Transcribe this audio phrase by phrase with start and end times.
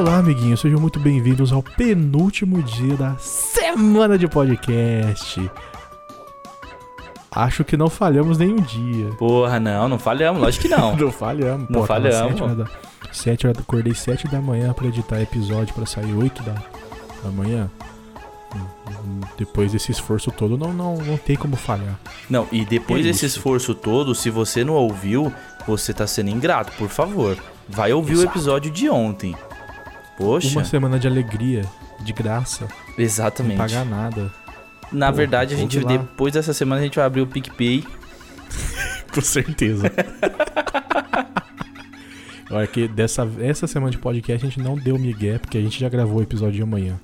[0.00, 5.50] Olá, amiguinhos, sejam muito bem-vindos ao penúltimo dia da semana de podcast.
[7.30, 9.10] Acho que não falhamos nenhum dia.
[9.18, 10.96] Porra, não, não falhamos, lógico que não.
[10.96, 11.68] Não falhamos.
[11.68, 12.30] Não Pô, falhamos.
[12.30, 12.66] Sete horas da,
[13.12, 16.54] sete horas, acordei sete da manhã pra editar episódio pra sair oito da,
[17.22, 17.70] da manhã.
[19.36, 22.00] Depois desse esforço todo, não, não, não tem como falhar.
[22.30, 25.30] Não, e depois desse esforço todo, se você não ouviu,
[25.66, 27.36] você tá sendo ingrato, por favor.
[27.68, 28.38] Vai ouvir o Exato.
[28.38, 29.36] episódio de ontem.
[30.20, 31.62] Poxa, Uma semana de alegria,
[32.00, 33.56] de graça, exatamente.
[33.56, 34.30] pagar nada.
[34.92, 37.84] Na Porra, verdade, a gente depois dessa semana a gente vai abrir o PicPay.
[39.14, 39.90] Com certeza.
[42.50, 45.78] Olha que dessa essa semana de podcast a gente não deu migué, porque a gente
[45.78, 46.98] já gravou o episódio de amanhã.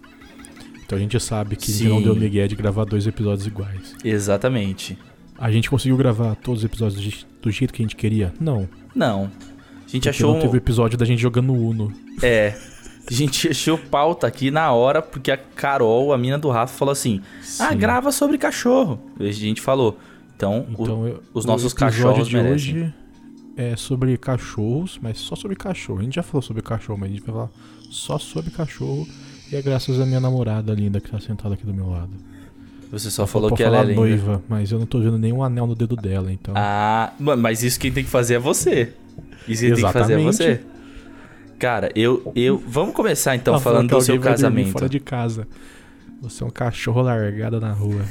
[0.85, 3.95] Então a gente sabe que não deu migué de gravar dois episódios iguais.
[4.05, 4.99] Exatamente.
[5.39, 8.33] A gente conseguiu gravar todos os episódios do, je- do jeito que a gente queria?
[8.41, 8.69] Não.
[8.95, 9.25] Não.
[9.25, 10.33] A gente Porque achou.
[10.35, 11.93] não teve o episódio da gente jogando Uno.
[12.23, 12.55] É.
[13.09, 16.93] A gente achou pauta aqui na hora, porque a Carol, a mina do Rafa, falou
[16.93, 17.21] assim:
[17.61, 17.77] Ah, Sim.
[17.79, 18.99] grava sobre cachorro.
[19.21, 19.99] E a gente falou.
[20.37, 22.55] Então, o- Então, eu- os o nossos cachorros de merecem.
[22.55, 22.95] hoje
[23.57, 26.01] é sobre cachorros, mas só sobre cachorro.
[26.01, 27.51] A gente já falou sobre cachorro, mas a gente vai falar
[27.91, 29.07] só sobre cachorro.
[29.51, 32.11] E é graças à minha namorada linda que tá sentada aqui do meu lado.
[32.91, 33.95] você só falou Pode que ela é linda.
[34.01, 36.55] noiva, mas eu não tô vendo nenhum anel no dedo dela, então.
[36.57, 38.93] Ah, mano, mas isso quem tem que fazer é você.
[39.49, 40.37] Isso quem tem que fazer é Exatamente.
[40.37, 40.61] você.
[41.59, 42.59] Cara, eu, eu.
[42.67, 44.73] Vamos começar então falando do seu vai casamento.
[44.73, 45.49] fora de casa.
[46.21, 48.03] Você é um cachorro largado na rua.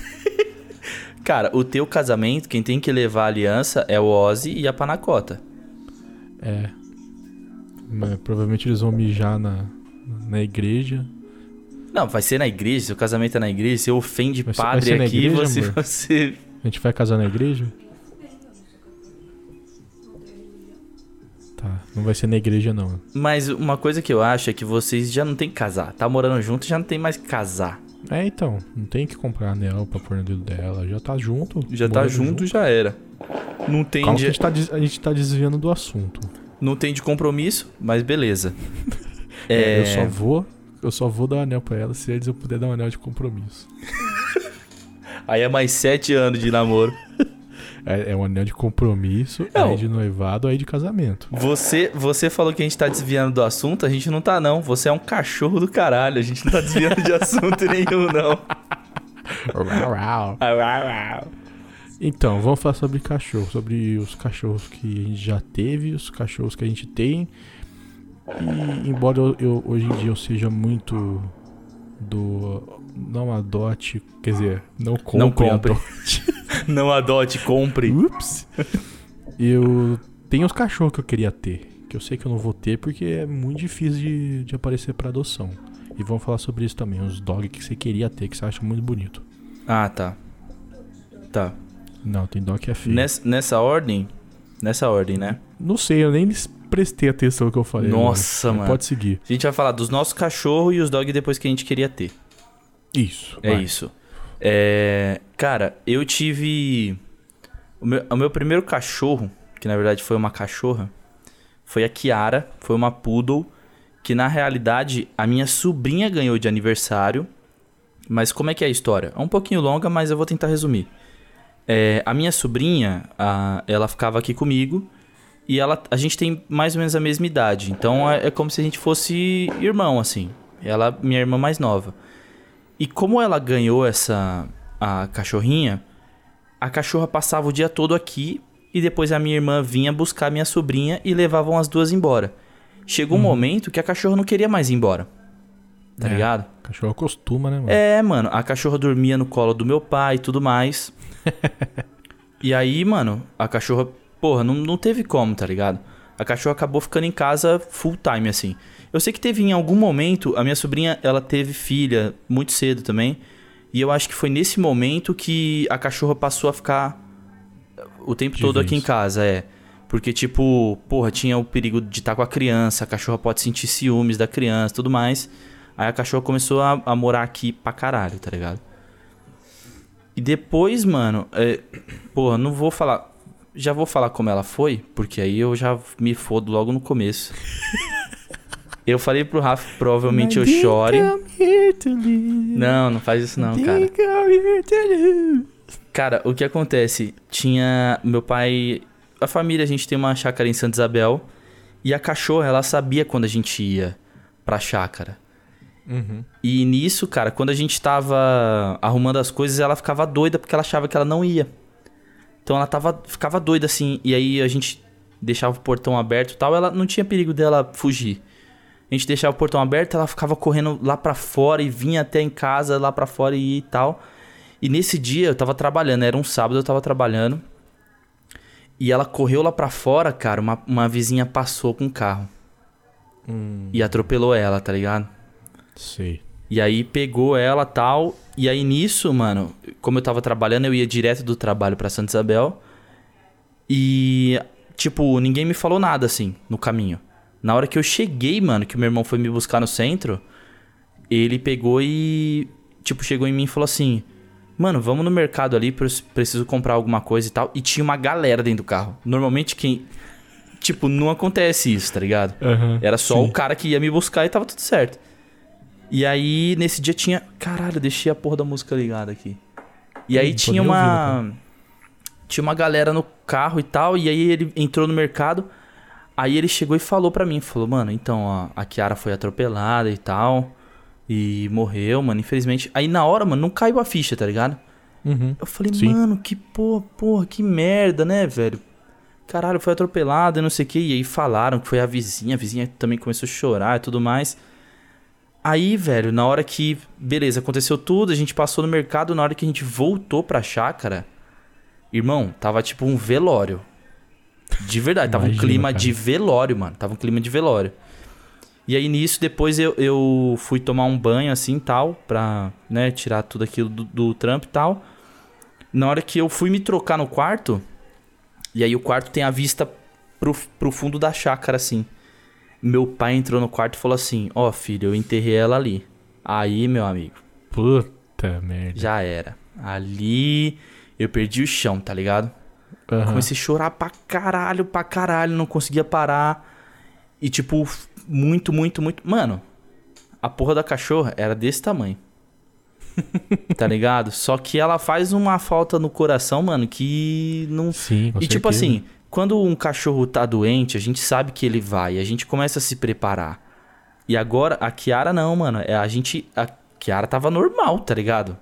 [1.23, 4.73] Cara, o teu casamento, quem tem que levar a aliança é o Ozzy e a
[4.73, 5.41] Panacota.
[6.41, 6.69] É.
[7.89, 9.65] Mas provavelmente eles vão mijar na,
[10.27, 11.05] na igreja.
[11.93, 14.71] Não, vai ser na igreja, seu casamento é na igreja, você ofende Vai ser- vai
[14.73, 16.33] padre ser na aqui, igreja, você, você.
[16.63, 17.65] A gente vai casar na igreja?
[21.55, 22.99] Tá, não vai ser na igreja não.
[23.13, 25.93] Mas uma coisa que eu acho é que vocês já não tem que casar.
[25.93, 27.79] Tá morando junto, já não tem mais que casar.
[28.09, 30.87] É, então, não tem que comprar anel pra pôr no dedo dela.
[30.87, 31.65] Já tá junto.
[31.71, 32.95] Já tá morando junto, já era.
[33.67, 36.19] Não tem, Calma que a de, gente, tá, a gente tá desviando do assunto.
[36.61, 38.53] não tem de compromisso, mas beleza.
[39.49, 40.45] É, É, Eu só vou.
[40.83, 42.89] Eu só vou dar um anel pra ela se eles eu puder dar um anel
[42.89, 43.67] de compromisso.
[45.27, 46.93] Aí é mais sete anos de namoro.
[47.85, 49.69] É, é um anel de compromisso, Não.
[49.71, 51.27] aí de noivado, aí de casamento.
[51.31, 54.61] Você, você falou que a gente tá desviando do assunto, a gente não tá não.
[54.61, 58.39] Você é um cachorro do caralho, a gente não tá desviando de assunto nenhum não.
[61.99, 66.55] Então, vamos falar sobre cachorro, sobre os cachorros que a gente já teve, os cachorros
[66.55, 67.27] que a gente tem.
[68.83, 71.21] E embora eu, eu- hoje em dia eu seja muito
[71.99, 75.71] do não adote, quer dizer, não compre, Não compre.
[75.71, 76.23] adote.
[76.71, 77.91] Não adote, compre.
[77.91, 78.47] Ups.
[79.37, 79.99] Eu
[80.29, 82.77] tenho os cachorros que eu queria ter, que eu sei que eu não vou ter
[82.77, 85.49] porque é muito difícil de, de aparecer pra adoção.
[85.97, 88.61] E vamos falar sobre isso também, os dogs que você queria ter, que você acha
[88.61, 89.21] muito bonito.
[89.67, 90.15] Ah, tá.
[91.31, 91.53] Tá.
[92.03, 92.95] Não, tem dog que é feio.
[92.95, 94.07] Nessa, nessa ordem,
[94.61, 95.39] nessa ordem, né?
[95.59, 96.29] Não sei, eu nem
[96.69, 97.89] prestei atenção no que eu falei.
[97.89, 98.59] Nossa, agora.
[98.59, 98.71] mano.
[98.71, 99.21] Pode seguir.
[99.27, 101.89] A gente vai falar dos nossos cachorros e os dogs depois que a gente queria
[101.89, 102.11] ter.
[102.93, 103.39] Isso.
[103.41, 103.63] É vai.
[103.63, 103.91] isso.
[104.39, 106.97] É, cara, eu tive.
[107.79, 109.29] O meu, o meu primeiro cachorro,
[109.59, 110.89] que na verdade foi uma cachorra,
[111.63, 113.45] foi a Kiara, foi uma poodle,
[114.03, 117.27] que na realidade a minha sobrinha ganhou de aniversário.
[118.07, 119.11] Mas como é que é a história?
[119.15, 120.87] É um pouquinho longa, mas eu vou tentar resumir.
[121.67, 124.87] É, a minha sobrinha, a- ela ficava aqui comigo
[125.47, 127.71] e ela, a gente tem mais ou menos a mesma idade.
[127.71, 130.29] Então é, é como se a gente fosse irmão, assim.
[130.63, 131.95] Ela, minha irmã mais nova.
[132.79, 134.47] E como ela ganhou essa
[134.79, 135.81] a cachorrinha,
[136.59, 138.41] a cachorra passava o dia todo aqui
[138.73, 142.33] e depois a minha irmã vinha buscar minha sobrinha e levavam as duas embora.
[142.85, 145.07] Chegou um momento que a cachorra não queria mais ir embora.
[145.99, 146.11] Tá É.
[146.11, 146.45] ligado?
[146.61, 147.69] Cachorro acostuma, né, mano?
[147.71, 150.91] É, mano, a cachorra dormia no colo do meu pai e tudo mais.
[152.43, 153.87] e aí, mano, a cachorra,
[154.19, 155.79] porra, não, não teve como, tá ligado?
[156.17, 158.55] A cachorra acabou ficando em casa full time, assim.
[158.91, 162.81] Eu sei que teve em algum momento, a minha sobrinha, ela teve filha muito cedo
[162.81, 163.17] também.
[163.73, 166.97] E eu acho que foi nesse momento que a cachorra passou a ficar
[168.05, 169.43] o tempo todo aqui em casa, é.
[169.89, 173.67] Porque, tipo, porra, tinha o perigo de estar com a criança, a cachorra pode sentir
[173.67, 175.29] ciúmes da criança tudo mais.
[175.77, 178.61] Aí a cachorra começou a, a morar aqui pra caralho, tá ligado?
[180.15, 181.59] E depois, mano, é,
[182.13, 183.13] porra, não vou falar.
[183.55, 187.33] Já vou falar como ela foi, porque aí eu já me fodo logo no começo.
[188.85, 190.97] eu falei pro Rafa, provavelmente eu chore.
[192.57, 193.87] Não, não faz isso não, cara.
[195.93, 197.15] Cara, o que acontece?
[197.29, 198.81] Tinha meu pai.
[199.21, 201.25] A família, a gente tem uma chácara em Santa Isabel.
[201.83, 203.97] E a cachorra, ela sabia quando a gente ia.
[204.45, 205.17] pra chácara.
[205.87, 206.23] Uhum.
[206.43, 210.61] E nisso, cara, quando a gente tava arrumando as coisas, ela ficava doida porque ela
[210.61, 211.47] achava que ela não ia.
[212.45, 213.99] Então ela tava, ficava doida assim.
[214.03, 214.79] E aí a gente
[215.19, 216.55] deixava o portão aberto e tal.
[216.55, 218.21] Ela não tinha perigo dela fugir.
[218.89, 222.21] A gente deixava o portão aberto, ela ficava correndo lá pra fora e vinha até
[222.21, 223.99] em casa lá pra fora e, e tal.
[224.61, 227.41] E nesse dia eu tava trabalhando, era um sábado, eu tava trabalhando.
[228.79, 230.39] E ela correu lá pra fora, cara.
[230.39, 232.29] Uma, uma vizinha passou com o carro.
[233.27, 235.09] Hum, E atropelou ela, tá ligado?
[235.75, 236.21] sei.
[236.49, 238.15] E aí pegou ela tal.
[238.37, 242.11] E aí nisso, mano, como eu tava trabalhando, eu ia direto do trabalho pra Santa
[242.11, 242.61] Isabel.
[243.69, 244.39] E,
[244.75, 246.99] tipo, ninguém me falou nada assim no caminho.
[247.41, 250.21] Na hora que eu cheguei, mano, que o meu irmão foi me buscar no centro,
[251.09, 252.47] ele pegou e,
[252.83, 254.03] tipo, chegou em mim e falou assim:
[254.57, 257.51] Mano, vamos no mercado ali, pre- preciso comprar alguma coisa e tal.
[257.55, 258.97] E tinha uma galera dentro do carro.
[259.05, 259.85] Normalmente quem.
[260.59, 262.33] Tipo, não acontece isso, tá ligado?
[262.41, 263.29] Aham, Era só sim.
[263.29, 264.99] o cara que ia me buscar e tava tudo certo.
[265.91, 267.21] E aí, nesse dia tinha.
[267.39, 269.37] Caralho, deixei a porra da música ligada aqui.
[270.07, 271.31] E aí Hum, tinha uma.
[272.27, 273.97] Tinha uma galera no carro e tal.
[273.97, 275.45] E aí ele entrou no mercado.
[276.17, 279.89] Aí ele chegou e falou pra mim: falou, mano, então, ó, a Kiara foi atropelada
[279.89, 280.51] e tal.
[281.07, 282.71] E morreu, mano, infelizmente.
[282.73, 284.57] Aí na hora, mano, não caiu a ficha, tá ligado?
[285.03, 285.35] Uhum.
[285.39, 285.93] Eu falei, Sim.
[285.93, 288.59] mano, que porra, porra, que merda, né, velho?
[289.27, 290.79] Caralho, foi atropelado e não sei o que.
[290.79, 294.01] E aí falaram que foi a vizinha, a vizinha também começou a chorar e tudo
[294.01, 294.35] mais.
[295.47, 296.75] Aí, velho, na hora que.
[296.97, 300.41] Beleza, aconteceu tudo, a gente passou no mercado, na hora que a gente voltou pra
[300.41, 301.05] chácara,
[301.93, 303.61] irmão, tava tipo um velório.
[304.61, 305.77] De verdade, tava um Imagina, clima cara.
[305.77, 306.75] de velório, mano.
[306.75, 307.71] Tava um clima de velório.
[308.67, 313.21] E aí nisso, depois eu, eu fui tomar um banho assim tal, pra, né, tirar
[313.21, 314.83] tudo aquilo do, do trampo e tal.
[315.71, 317.61] Na hora que eu fui me trocar no quarto,
[318.55, 319.69] e aí o quarto tem a vista
[320.19, 321.85] pro, pro fundo da chácara, assim.
[322.67, 325.85] Meu pai entrou no quarto e falou assim: Ó, filho, eu enterrei ela ali.
[326.23, 327.13] Aí, meu amigo,
[327.51, 328.79] Puta merda.
[328.79, 329.37] já era.
[329.61, 330.57] Ali
[330.97, 332.31] eu perdi o chão, tá ligado?
[332.91, 333.05] Aham.
[333.05, 336.51] Comecei a chorar pra caralho, pra caralho, não conseguia parar.
[337.21, 337.67] E tipo,
[338.07, 339.07] muito, muito, muito.
[339.07, 339.39] Mano,
[340.19, 341.97] a porra da cachorra era desse tamanho.
[343.55, 344.09] tá ligado?
[344.11, 347.71] Só que ela faz uma falta no coração, mano, que não.
[347.71, 348.65] Sim, com e tipo certeza.
[348.65, 348.83] assim,
[349.15, 352.61] quando um cachorro tá doente, a gente sabe que ele vai, a gente começa a
[352.61, 353.41] se preparar.
[354.09, 355.59] E agora, a Kiara não, mano.
[355.65, 356.29] É, A gente.
[356.35, 356.45] A
[356.77, 358.37] Kiara tava normal, tá ligado?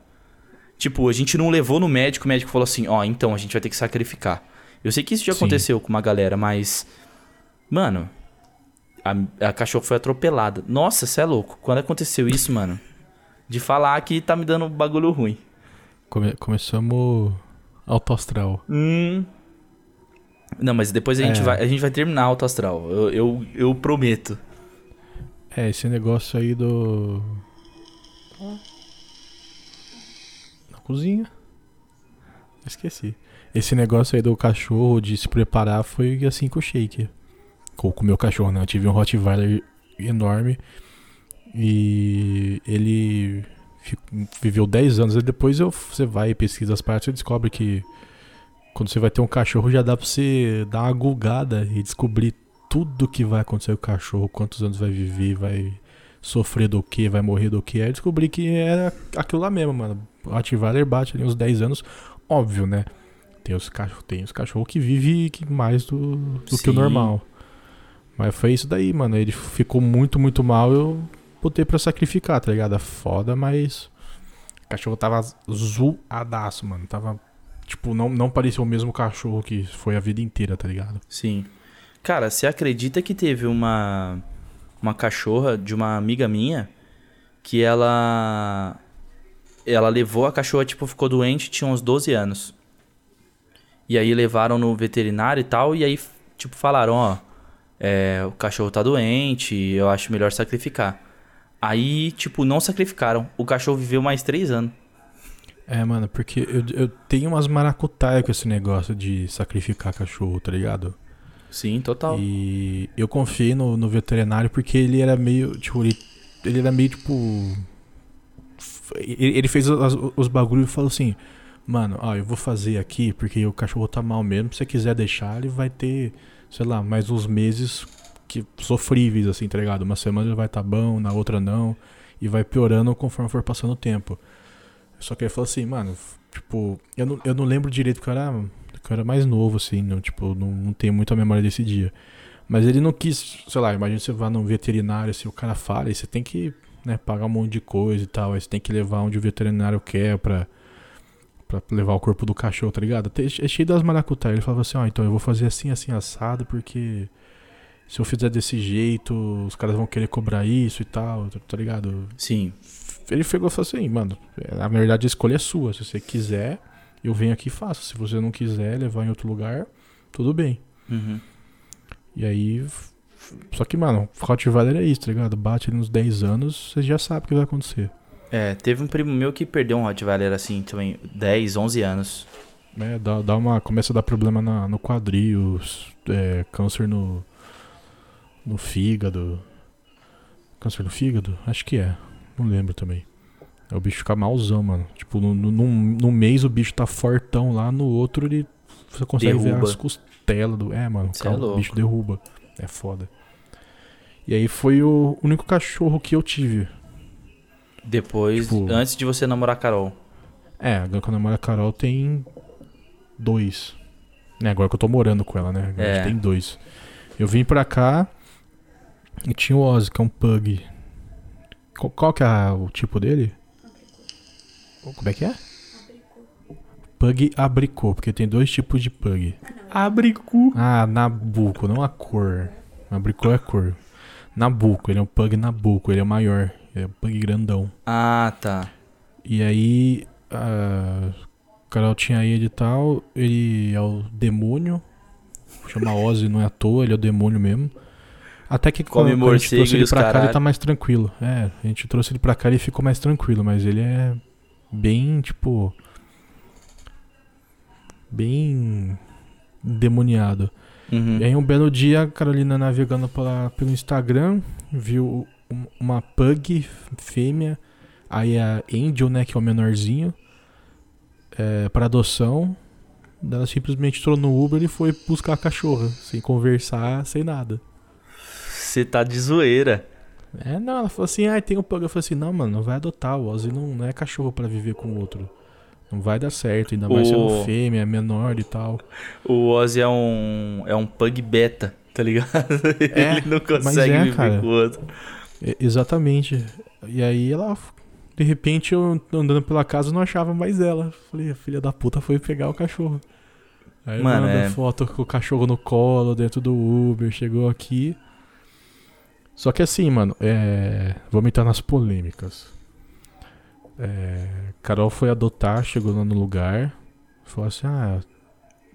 [0.76, 3.54] Tipo, a gente não levou no médico, o médico falou assim: ó, então a gente
[3.54, 4.42] vai ter que sacrificar.
[4.84, 5.38] Eu sei que isso já Sim.
[5.46, 6.88] aconteceu com uma galera, mas.
[7.70, 8.10] Mano,
[9.06, 10.64] a, a cachorra foi atropelada.
[10.68, 11.60] Nossa, você é louco.
[11.62, 12.80] Quando aconteceu isso, mano,
[13.48, 15.38] de falar que tá me dando bagulho ruim.
[16.10, 17.32] Come- começamos
[17.86, 18.66] alto astral.
[18.68, 19.24] Hum.
[20.60, 21.44] Não, mas depois a gente, É.
[21.44, 22.90] vai, a gente vai terminar Alto Astral.
[22.90, 24.38] Eu, eu, eu prometo.
[25.56, 27.22] É, esse negócio aí do.
[30.72, 31.26] Na cozinha.
[32.66, 33.16] Esqueci.
[33.54, 37.08] Esse negócio aí do cachorro de se preparar foi assim com o shake.
[37.76, 38.62] Com com o meu cachorro, né?
[38.62, 39.62] Eu tive um Rottweiler
[40.00, 40.58] enorme.
[41.54, 43.46] E ele
[44.42, 45.16] viveu 10 anos.
[45.16, 47.84] E depois eu, você vai e pesquisa as partes e descobre que
[48.74, 52.34] quando você vai ter um cachorro já dá pra você dar uma gulgada e descobrir
[52.70, 55.74] tudo que vai acontecer com o cachorro, quantos anos vai viver, vai
[56.22, 57.82] sofrer do que, vai morrer do que.
[57.82, 60.08] Aí descobri que era aquilo lá mesmo, mano.
[60.26, 61.84] O Rottweiler bate ali uns 10 anos,
[62.28, 62.86] óbvio, né?
[63.44, 67.22] Tem os cachorros, tem os cachorros que vivem mais do, do que o normal.
[68.18, 69.18] Mas foi isso daí, mano.
[69.18, 70.72] Ele ficou muito, muito mal.
[70.72, 71.04] Eu
[71.42, 72.76] botei pra sacrificar, tá ligado?
[72.76, 73.90] É foda, mas.
[74.66, 76.88] O cachorro tava zoadaço, mano.
[76.88, 77.20] Tava.
[77.66, 81.00] Tipo, não, não parecia o mesmo cachorro que foi a vida inteira, tá ligado?
[81.08, 81.46] Sim.
[82.02, 84.22] Cara, você acredita que teve uma
[84.82, 86.70] uma cachorra de uma amiga minha
[87.42, 88.78] que ela
[89.66, 92.54] ela levou a cachorra, tipo, ficou doente, tinha uns 12 anos.
[93.88, 95.98] E aí levaram no veterinário e tal, e aí,
[96.38, 97.18] tipo, falaram, ó,
[97.80, 101.02] é, o cachorro tá doente, eu acho melhor sacrificar.
[101.62, 103.30] Aí, tipo, não sacrificaram.
[103.38, 104.72] O cachorro viveu mais três anos.
[105.66, 110.52] É, mano, porque eu, eu tenho umas maracutaias com esse negócio de sacrificar cachorro, tá
[110.52, 110.94] ligado?
[111.50, 112.20] Sim, total.
[112.20, 115.52] E eu confiei no, no veterinário porque ele era meio.
[115.58, 115.98] Tipo, ele,
[116.44, 117.14] ele era meio tipo.
[118.96, 121.16] Ele, ele fez as- os bagulhos e falou assim:
[121.66, 124.52] Mano, ó, eu vou fazer aqui porque o cachorro tá mal mesmo.
[124.52, 126.14] Se você quiser deixar, ele vai ter,
[126.50, 127.86] sei lá, mais uns meses
[128.28, 129.84] que sofríveis, assim, tá ligado?
[129.84, 131.76] Uma semana ele vai tá bom, na outra não.
[132.22, 134.18] E vai piorando conforme for passando o tempo.
[135.04, 135.96] Só que ele falou assim, mano,
[136.32, 138.50] tipo, eu não, eu não lembro direito porque eu era, eu
[138.90, 141.94] era mais novo, assim, não, tipo, não, não tenho muita memória desse dia.
[142.48, 145.88] Mas ele não quis, sei lá, imagina você vai num veterinário, se o cara fala,
[145.88, 146.54] aí você tem que
[146.86, 149.22] né, pagar um monte de coisa e tal, aí você tem que levar onde o
[149.22, 150.48] veterinário quer pra,
[151.48, 153.12] pra levar o corpo do cachorro, tá ligado?
[153.18, 154.32] É cheio das maracutá.
[154.32, 157.08] Ele falava assim, ó, então eu vou fazer assim, assim, assado, porque
[157.88, 159.14] se eu fizer desse jeito,
[159.46, 162.08] os caras vão querer cobrar isso e tal, tá ligado?
[162.18, 162.52] Sim.
[163.10, 164.18] Ele pegou e falou assim, mano,
[164.56, 165.74] na verdade a escolha é sua.
[165.74, 166.60] Se você quiser,
[167.04, 167.84] eu venho aqui e faço.
[167.84, 169.66] Se você não quiser levar em outro lugar,
[170.12, 170.60] tudo bem.
[170.90, 171.20] Uhum.
[172.16, 172.66] E aí.
[173.54, 175.36] Só que, mano, Rottweiler é isso, tá ligado?
[175.36, 177.90] Bate ali nos 10 anos, você já sabe o que vai acontecer.
[178.32, 182.28] É, teve um primo meu que perdeu um Rottweiler assim também, 10, 11 anos.
[182.80, 185.62] É, dá, dá uma, começa a dar problema na, no quadril,
[186.10, 187.24] é, câncer no,
[188.46, 189.40] no fígado.
[190.60, 191.38] Câncer no fígado?
[191.46, 191.96] Acho que é.
[192.38, 193.06] Não lembro também.
[193.72, 194.86] É o bicho ficar malzão, mano.
[194.96, 198.46] Tipo, no, no, num, mês o bicho tá fortão lá, no outro ele.
[198.90, 199.58] Você consegue derruba.
[199.58, 200.74] ver as costelas do.
[200.74, 201.12] É, mano.
[201.24, 202.20] É o bicho derruba.
[202.60, 203.10] É foda.
[204.28, 206.68] E aí foi o único cachorro que eu tive.
[207.84, 209.92] Depois, tipo, antes de você namorar a Carol.
[210.58, 212.26] É, agora que eu namoro a Carol tem
[213.18, 213.76] dois.
[214.42, 215.74] Né, agora que eu tô morando com ela, né?
[215.78, 216.04] É.
[216.04, 216.58] tem dois.
[217.20, 218.08] Eu vim pra cá
[219.28, 220.62] e tinha o Ozzy, que é um pug.
[221.78, 223.34] Qual, qual que é o tipo dele?
[224.96, 225.34] Como é que é?
[227.00, 229.36] Pug abricô, porque tem dois tipos de pug.
[229.70, 230.54] Abricu.
[230.56, 232.50] Ah, nabuco, não a cor.
[232.90, 233.76] Abricô é a cor.
[234.36, 236.52] Nabuco, ele é um pug nabuco, ele é maior.
[236.76, 237.72] Ele é um pug grandão.
[237.86, 238.70] Ah, tá.
[239.24, 241.12] E aí, a
[241.70, 244.82] Carol tinha ele e tal, ele é o demônio.
[245.68, 247.72] Chama Ozzy, não é à toa, ele é o demônio mesmo.
[248.54, 250.14] Até que Come quando a gente trouxe ele pra caralho.
[250.14, 251.12] cá, ele tá mais tranquilo.
[251.20, 254.16] É, a gente trouxe ele pra cá e ficou mais tranquilo, mas ele é
[254.72, 255.74] bem, tipo.
[258.12, 258.96] Bem.
[259.64, 260.52] demoniado.
[260.92, 261.18] Uhum.
[261.18, 264.40] E aí, um belo dia, a Carolina navegando pela, pelo Instagram,
[264.72, 265.28] viu
[265.80, 266.64] uma pug
[267.00, 267.58] fêmea,
[268.08, 270.14] aí a Angel, né, que é o menorzinho,
[271.36, 272.56] é, para adoção.
[273.32, 277.60] Ela simplesmente entrou no Uber e foi buscar a cachorra, sem conversar, sem nada.
[278.74, 279.86] Você tá de zoeira.
[280.44, 281.84] É, não, ela falou assim, ah, tem um pug.
[281.84, 283.20] Eu falei assim, não, mano, não vai adotar.
[283.20, 285.30] O Ozzy não, não é cachorro para viver com outro.
[285.92, 287.12] Não vai dar certo, ainda mais o...
[287.12, 288.80] sendo fêmea, é menor e tal.
[289.24, 292.32] O Ozzy é um, é um pug beta, tá ligado?
[292.96, 294.40] É, Ele não consegue é, viver cara.
[294.40, 294.82] com o outro.
[295.40, 296.44] É, exatamente.
[296.88, 297.56] E aí ela,
[298.18, 300.92] de repente, eu andando pela casa não achava mais ela.
[301.12, 303.00] Falei, a filha da puta foi pegar o cachorro.
[303.86, 304.50] Aí Mano, manda é...
[304.50, 307.96] foto com o cachorro no colo, dentro do Uber, chegou aqui.
[309.36, 310.96] Só que assim, mano, é...
[311.12, 312.48] vamos entrar nas polêmicas.
[313.80, 314.28] É...
[314.62, 316.74] Carol foi adotar, chegou lá no lugar,
[317.24, 318.00] falou assim: ah,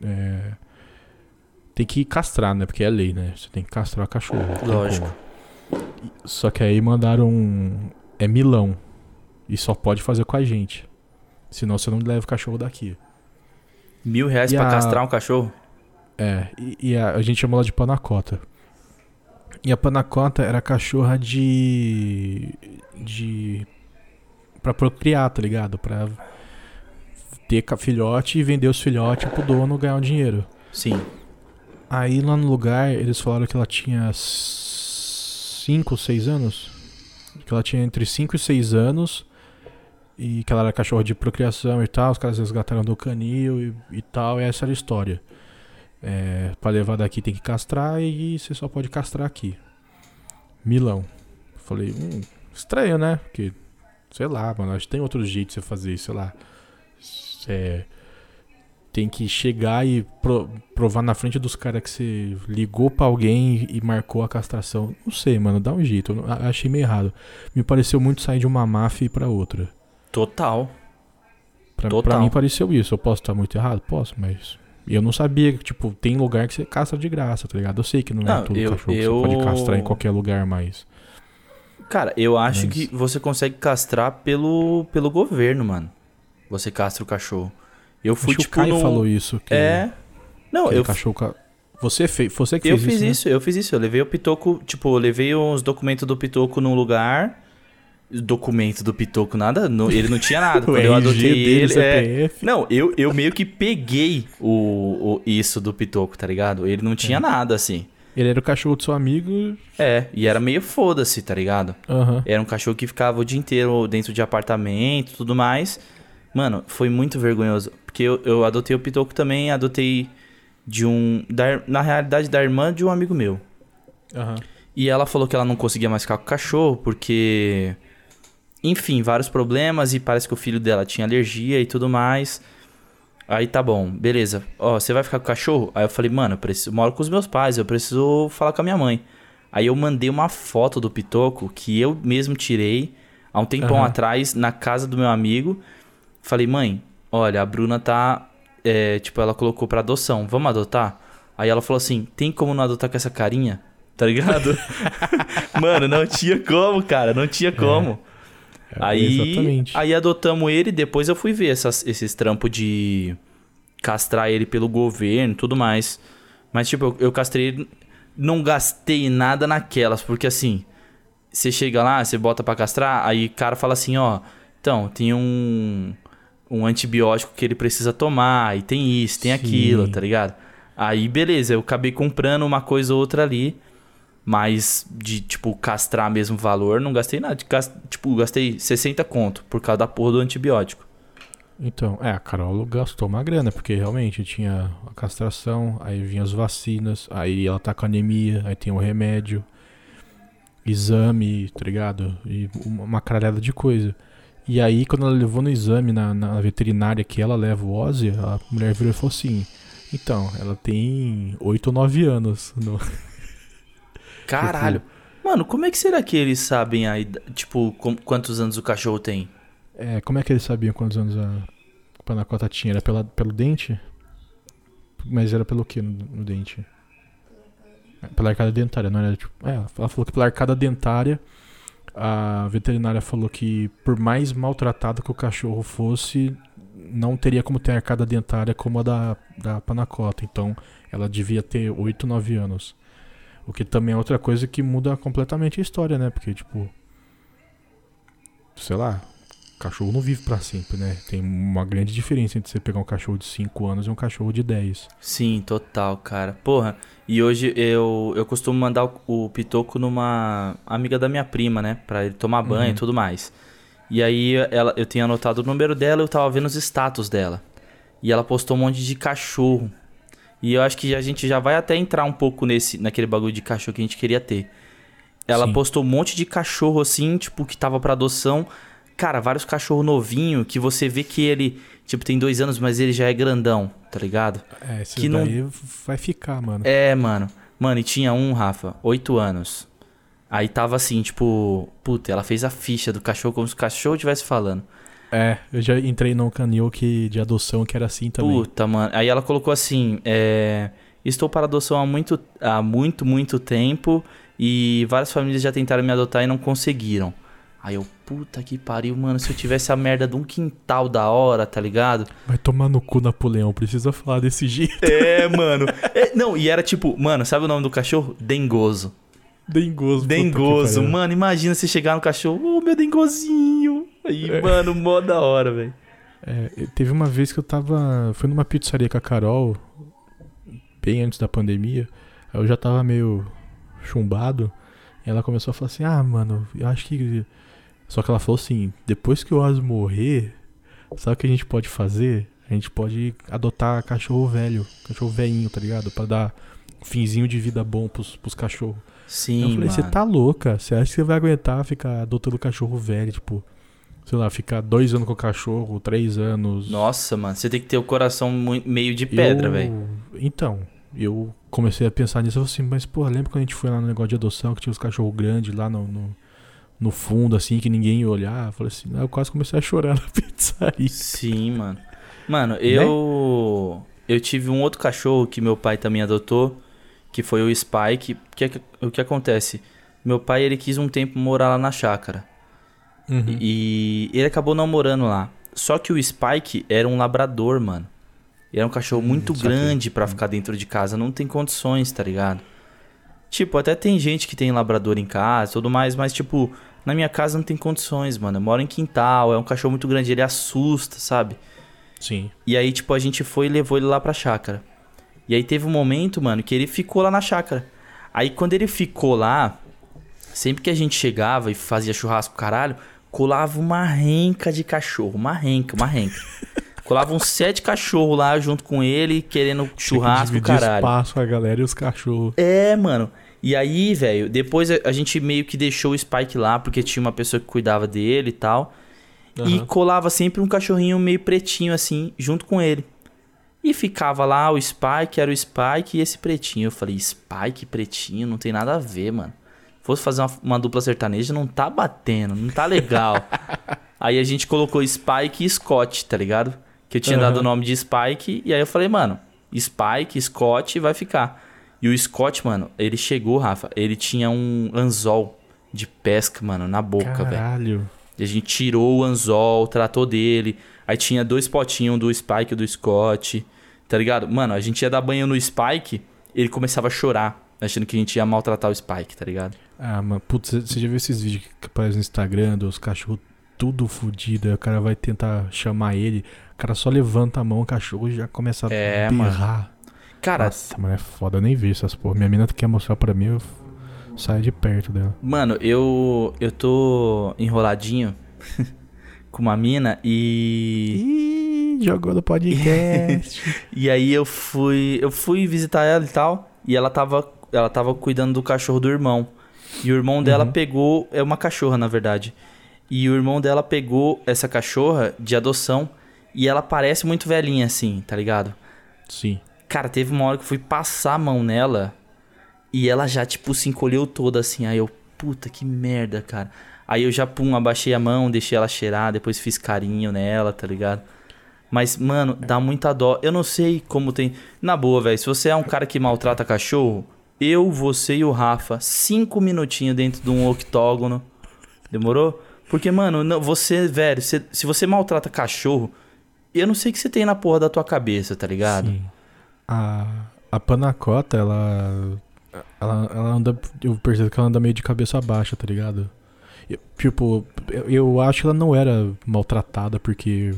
[0.03, 0.53] é...
[1.75, 2.67] tem que castrar, né?
[2.67, 3.33] Porque é lei, né?
[3.37, 4.67] Você tem que castrar o cachorro.
[4.67, 5.13] Lógico.
[6.25, 7.29] Só que aí mandaram.
[7.29, 7.91] Um...
[8.19, 8.77] É Milão.
[9.49, 10.89] E só pode fazer com a gente.
[11.51, 12.97] Senão você não leva o cachorro daqui.
[14.05, 14.71] Mil reais e pra a...
[14.71, 15.53] castrar um cachorro?
[16.17, 18.41] É, e, e a, a, gente chamou ela de panacota.
[19.65, 22.55] E a panacota era cachorra de.
[22.97, 23.67] de.
[24.63, 25.79] pra procriar, tá ligado?
[25.79, 26.09] Pra
[27.49, 30.47] ter filhote e vender os filhotes pro dono ganhar um dinheiro.
[30.73, 31.01] Sim.
[31.89, 36.71] Aí lá no lugar eles falaram que ela tinha 5 ou 6 anos.
[37.47, 39.27] Que ela tinha entre 5 e 6 anos.
[40.19, 42.13] E que ela era cachorra de procriação e tal.
[42.13, 44.39] Os caras resgataram do canil e, e tal.
[44.41, 45.23] E essa era a história.
[46.03, 49.57] É, para levar daqui tem que castrar e você só pode castrar aqui.
[50.65, 51.05] Milão.
[51.57, 52.21] Falei, hum,
[52.55, 53.17] estranho, né?
[53.17, 53.53] Porque,
[54.11, 56.33] sei lá, mano, acho que tem outro jeito de você fazer isso, sei lá.
[58.93, 63.67] Tem que chegar e pro, provar na frente dos caras que você ligou para alguém
[63.71, 64.95] e marcou a castração.
[65.05, 66.13] Não sei, mano, dá um jeito.
[66.13, 67.13] Eu achei meio errado.
[67.55, 69.69] Me pareceu muito sair de uma máfia e pra outra.
[70.11, 70.71] Total.
[71.77, 72.03] Pra, Total.
[72.03, 72.95] pra mim pareceu isso.
[72.95, 73.81] Eu posso estar muito errado?
[73.83, 74.59] Posso, mas
[74.95, 77.79] eu não sabia que, tipo, tem lugar que você castra de graça, tá ligado?
[77.79, 79.23] Eu sei que não, é não é todo eu, cachorro eu...
[79.23, 80.87] que você pode castrar em qualquer lugar, mas.
[81.89, 82.75] Cara, eu acho mas...
[82.75, 85.91] que você consegue castrar pelo, pelo governo, mano.
[86.51, 87.53] Você castra o cachorro.
[88.03, 88.55] Eu fui, acho tipo.
[88.55, 88.81] Que o Caio no...
[88.81, 89.41] falou isso.
[89.45, 89.93] Que, é.
[90.53, 90.85] Não, eu.
[90.85, 91.35] Cachorro.
[91.81, 92.89] Você fez, você que eu fez isso.
[92.89, 93.09] Eu fiz né?
[93.09, 93.75] isso, eu fiz isso.
[93.75, 97.48] Eu levei o pitoco, tipo, eu levei os documentos do pitoco num lugar
[98.11, 99.69] documento do Pitoco, nada.
[99.69, 100.61] No, ele não tinha nada.
[100.67, 101.79] Quando eu adotei dele, ele.
[101.79, 106.67] É, não, eu, eu meio que peguei o, o, isso do Pitoco, tá ligado?
[106.67, 107.21] Ele não tinha é.
[107.21, 107.87] nada, assim.
[108.17, 109.57] Ele era o cachorro do seu amigo.
[109.79, 111.75] É, e era meio foda-se, tá ligado?
[111.89, 112.23] Uhum.
[112.27, 115.79] Era um cachorro que ficava o dia inteiro dentro de apartamento tudo mais.
[116.35, 117.71] Mano, foi muito vergonhoso.
[117.87, 120.09] Porque eu, eu adotei o Pitoco também, adotei
[120.67, 121.25] de um.
[121.31, 123.41] Da, na realidade, da irmã de um amigo meu.
[124.15, 124.37] Aham.
[124.77, 127.75] E ela falou que ela não conseguia mais ficar com o cachorro porque.
[128.63, 132.41] Enfim, vários problemas e parece que o filho dela tinha alergia e tudo mais.
[133.29, 134.43] Aí tá bom, beleza.
[134.59, 135.71] Ó, você vai ficar com o cachorro?
[135.75, 138.53] Aí eu falei, mano, eu, preciso, eu moro com os meus pais, eu preciso falar
[138.53, 139.03] com a minha mãe.
[139.53, 142.95] Aí eu mandei uma foto do Pitoco que eu mesmo tirei
[143.33, 143.87] há um tempão Aham.
[143.87, 145.61] atrás na casa do meu amigo.
[146.23, 148.29] Falei, mãe, olha, a Bruna tá.
[148.65, 150.99] é, tipo, ela colocou pra adoção, vamos adotar?
[151.37, 153.61] Aí ela falou assim: tem como não adotar com essa carinha?
[153.97, 154.57] Tá ligado?
[155.61, 157.99] Mano, não tinha como, cara, não tinha como.
[158.73, 159.77] É, Aí, Exatamente.
[159.77, 163.17] aí adotamos ele, depois eu fui ver essas- esses trampos de
[163.83, 166.01] castrar ele pelo governo e tudo mais.
[166.53, 167.67] Mas, tipo, eu, eu castrei
[168.17, 170.65] não gastei nada naquelas, porque assim,
[171.33, 174.19] você chega lá, você bota pra castrar, aí o cara fala assim, ó,
[174.61, 175.95] então, tem um,
[176.51, 179.37] um antibiótico que ele precisa tomar, e tem isso, tem Sim.
[179.37, 180.35] aquilo, tá ligado?
[180.77, 183.57] Aí, beleza, eu acabei comprando uma coisa ou outra ali,
[184.31, 187.35] mas de, tipo, castrar mesmo valor, não gastei nada.
[187.35, 190.87] De gas- Tipo, gastei 60 conto por causa da porra do antibiótico.
[191.59, 196.31] Então, é, a Carol gastou uma grana, porque realmente tinha a castração, aí vinha as
[196.31, 199.43] vacinas, aí ela tá com anemia, aí tem o remédio,
[200.67, 202.15] exame, tá ligado?
[202.27, 203.97] E uma caralhada de coisa.
[204.47, 208.11] E aí, quando ela levou no exame na, na veterinária que ela leva o Ozzy,
[208.11, 209.47] a mulher virou e falou assim:
[209.93, 212.53] Então, ela tem 8 ou 9 anos.
[212.63, 212.79] No...
[214.29, 214.83] Caralho.
[215.25, 217.73] Mano, como é que será que eles sabem a ida- tipo,
[218.05, 219.29] quantos anos o cachorro tem?
[219.77, 221.43] É, como é que eles sabiam quantos anos a
[222.05, 222.73] panacota tinha?
[222.73, 223.79] Era pela, pelo dente?
[225.05, 226.65] Mas era pelo que no, no dente?
[228.15, 229.33] Pela arcada dentária, não era tipo.
[229.47, 231.19] É, ela falou que pela arcada dentária
[231.95, 236.37] a veterinária falou que por mais maltratado que o cachorro fosse,
[236.75, 240.25] não teria como ter arcada dentária como a da, da panacota.
[240.25, 240.57] Então
[240.93, 242.75] ela devia ter 8, 9 anos.
[243.49, 246.11] O que também é outra coisa que muda completamente a história, né?
[246.11, 246.69] Porque, tipo.
[248.55, 249.01] Sei lá,
[249.59, 250.97] cachorro não vive pra sempre, né?
[251.09, 254.33] Tem uma grande diferença entre você pegar um cachorro de 5 anos e um cachorro
[254.33, 254.89] de 10.
[255.01, 256.37] Sim, total, cara.
[256.45, 256.77] Porra,
[257.09, 261.79] e hoje eu, eu costumo mandar o, o Pitoco numa amiga da minha prima, né?
[261.87, 262.75] Pra ele tomar banho e Uhum.
[262.77, 263.33] tudo mais.
[263.91, 267.09] E aí ela, eu tinha anotado o número dela e eu tava vendo os status
[267.09, 267.43] dela.
[268.03, 269.71] E ela postou um monte de cachorro.
[270.43, 273.33] E eu acho que a gente já vai até entrar um pouco nesse naquele bagulho
[273.33, 274.49] de cachorro que a gente queria ter.
[275.27, 275.53] Ela Sim.
[275.53, 278.47] postou um monte de cachorro assim, tipo, que tava pra adoção.
[278.97, 282.93] Cara, vários cachorros novinhos que você vê que ele, tipo, tem dois anos, mas ele
[282.93, 284.41] já é grandão, tá ligado?
[284.61, 285.45] É, esse Que não- daí
[285.87, 286.65] vai ficar, mano.
[286.67, 287.29] É, mano.
[287.59, 289.69] Mano, e tinha um, Rafa, oito anos.
[290.31, 293.95] Aí tava assim, tipo, puta, ela fez a ficha do cachorro como se o cachorro
[293.97, 294.63] estivesse falando.
[295.11, 298.33] É, eu já entrei num canil que, de adoção que era assim também.
[298.33, 298.91] Puta, mano.
[298.95, 300.71] Aí ela colocou assim: é,
[301.05, 304.05] Estou para adoção há muito, há muito, muito tempo.
[304.39, 307.13] E várias famílias já tentaram me adotar e não conseguiram.
[307.63, 309.19] Aí eu, puta que pariu, mano.
[309.19, 312.07] Se eu tivesse a merda de um quintal da hora, tá ligado?
[312.27, 313.53] Vai tomar no cu, Napoleão.
[313.53, 314.79] Precisa falar desse jeito.
[314.83, 315.67] É, mano.
[315.95, 318.17] É, não, e era tipo, mano, sabe o nome do cachorro?
[318.21, 318.95] Dengoso.
[319.49, 320.07] Dengoso.
[320.07, 320.83] Dengoso.
[320.83, 323.88] Mano, imagina você chegar no cachorro, ô meu dengozinho.
[324.09, 324.41] Aí, É.
[324.41, 325.75] mano, mó da hora, velho.
[326.23, 328.13] É, teve uma vez que eu tava.
[328.15, 329.57] Fui numa pizzaria com a Carol,
[330.83, 331.89] bem antes da pandemia.
[332.33, 333.25] Aí eu já tava meio
[333.85, 334.51] chumbado.
[335.07, 337.25] E ela começou a falar assim: Ah, mano, eu acho que.
[337.87, 340.35] Só que ela falou assim: Depois que o Oz morrer,
[340.97, 342.29] sabe o que a gente pode fazer?
[342.51, 345.91] A gente pode adotar cachorro velho, cachorro velhinho, tá ligado?
[345.91, 346.35] Pra dar
[346.81, 348.77] um finzinho de vida bom pros, pros cachorros.
[349.07, 350.59] Sim, eu falei: Você tá louca?
[350.59, 353.13] Você acha que você vai aguentar ficar adotando cachorro velho?
[353.13, 353.43] Tipo,
[354.09, 356.71] sei lá, ficar dois anos com o cachorro, três anos.
[356.71, 358.31] Nossa, mano, você tem que ter o coração
[358.65, 359.89] meio de pedra, Eu- velho.
[360.15, 360.61] Então,
[360.97, 362.39] eu comecei a pensar nisso.
[362.39, 364.55] Eu falei assim, mas porra, lembra quando a gente foi lá no negócio de adoção
[364.55, 366.17] que tinha os cachorros grandes lá no, no,
[366.81, 368.47] no fundo, assim, que ninguém ia olhar?
[368.47, 370.89] Eu falei assim, eu quase comecei a chorar na pizzaria.
[370.89, 371.79] Sim, mano.
[372.27, 373.83] Mano, eu.
[374.09, 376.57] Eu tive um outro cachorro que meu pai também adotou,
[377.13, 378.17] que foi o Spike.
[378.35, 379.61] Que, que- o que acontece?
[380.05, 382.25] Meu pai, ele quis um tempo morar lá na chácara.
[383.09, 383.39] Uhum.
[383.41, 385.31] E ele acabou não morando lá.
[385.55, 387.87] Só que o Spike era um labrador, mano.
[388.53, 389.51] E era um cachorro muito saquei.
[389.51, 390.97] grande pra ficar dentro de casa.
[390.97, 392.41] Não tem condições, tá ligado?
[393.31, 396.51] Tipo, até tem gente que tem labrador em casa e tudo mais, mas, tipo,
[396.85, 398.39] na minha casa não tem condições, mano.
[398.39, 401.37] Eu moro em quintal, é um cachorro muito grande, ele assusta, sabe?
[402.01, 402.31] Sim.
[402.47, 404.63] E aí, tipo, a gente foi e levou ele lá pra chácara.
[405.29, 407.67] E aí teve um momento, mano, que ele ficou lá na chácara.
[408.15, 409.59] Aí quando ele ficou lá,
[410.33, 412.77] sempre que a gente chegava e fazia churrasco, caralho,
[413.11, 415.15] colava uma renca de cachorro.
[415.15, 416.21] Uma renca, uma renca.
[416.85, 420.77] colava uns sete cachorros lá junto com ele, querendo churrasco, que caralho.
[420.77, 422.33] espaço a galera e os cachorros.
[422.37, 423.11] É, mano.
[423.43, 427.13] E aí, velho, depois a, gente meio que deixou o Spike lá, porque tinha uma
[427.13, 428.75] pessoa que cuidava dele e tal.
[429.37, 429.67] E Aham.
[429.67, 432.85] colava sempre um cachorrinho meio pretinho, assim, junto com ele.
[433.63, 436.67] E ficava lá o Spike, era o Spike e esse pretinho.
[436.67, 439.33] Eu falei, Spike, pretinho, não tem nada a ver, mano.
[439.89, 443.27] Fosse fazer uma, uma dupla sertaneja, não tá batendo, não tá legal.
[443.99, 446.53] aí a gente colocou Spike e Scott, tá ligado?
[446.91, 447.25] Que eu tinha Aham.
[447.25, 448.43] dado o nome de Spike.
[448.45, 449.19] E aí eu falei, mano,
[449.57, 451.43] Spike, Scott vai ficar.
[451.81, 455.41] E o Scott, mano, ele chegou, Rafa, ele tinha um anzol
[455.73, 457.31] de pesca, mano, na boca, velho.
[457.31, 457.91] Caralho.
[458.19, 460.59] E a gente tirou o anzol, tratou dele.
[460.87, 463.43] Aí tinha dois potinhos um do Spike e do Scott.
[463.89, 464.29] Tá ligado?
[464.29, 466.03] Mano, a gente ia dar banho no Spike,
[466.35, 469.57] ele começava a chorar, achando que a gente ia maltratar o Spike, tá ligado?
[469.79, 473.21] Ah, mano, putz, você já viu esses vídeos que aparecem no Instagram dos cachorros
[473.57, 474.49] tudo fodido?
[474.49, 478.11] Aí o cara vai tentar chamar ele, o cara só levanta a mão, o cachorro
[478.11, 479.73] já começa a É, berrar.
[480.21, 482.17] Cara, Nossa, mano, é foda, eu nem vi essas porra.
[482.17, 483.43] Minha mina quer mostrar pra mim, eu
[484.17, 485.17] saio de perto dela.
[485.23, 488.17] mano, eu eu tô enroladinho
[489.31, 493.41] com uma mina e Ih, jogou no podcast.
[493.75, 497.95] e aí eu fui eu fui visitar ela e tal, e ela tava ela tava
[497.95, 499.29] cuidando do cachorro do irmão.
[499.85, 500.53] E o irmão dela Uhum.
[500.53, 502.35] pegou, é uma cachorra na verdade.
[502.91, 505.89] E o irmão dela pegou essa cachorra de adoção
[506.35, 508.55] e ela parece muito velhinha assim, tá ligado?
[509.09, 509.41] Sim.
[509.69, 511.95] Cara, teve uma hora que eu fui passar a mão nela
[512.73, 514.65] e ela já, tipo, se encolheu toda assim.
[514.67, 516.51] Aí eu, puta que merda, cara.
[516.87, 520.67] Aí eu já, pum, abaixei a mão, deixei ela cheirar, depois fiz carinho nela, tá
[520.67, 521.03] ligado?
[521.71, 523.19] Mas, mano, dá muita dó.
[523.23, 524.33] Eu não sei como tem.
[524.63, 527.07] Na boa, velho, se você é um cara que maltrata cachorro,
[527.41, 531.23] eu, você e o Rafa, cinco minutinhos dentro de um octógono.
[531.91, 532.43] Demorou?
[532.69, 535.91] Porque, mano, não- você, velho, se, se você maltrata cachorro,
[536.55, 538.89] eu não sei o que você tem na porra da tua cabeça, tá ligado?
[538.89, 539.03] Sim.
[539.67, 540.07] A,
[540.53, 542.19] a panacota, ela,
[542.81, 543.11] ela.
[543.15, 543.59] Ela anda.
[543.83, 546.11] Eu percebo que ela anda meio de cabeça baixa, tá ligado?
[546.69, 550.55] Eu- tipo, eu, eu acho que ela não era maltratada porque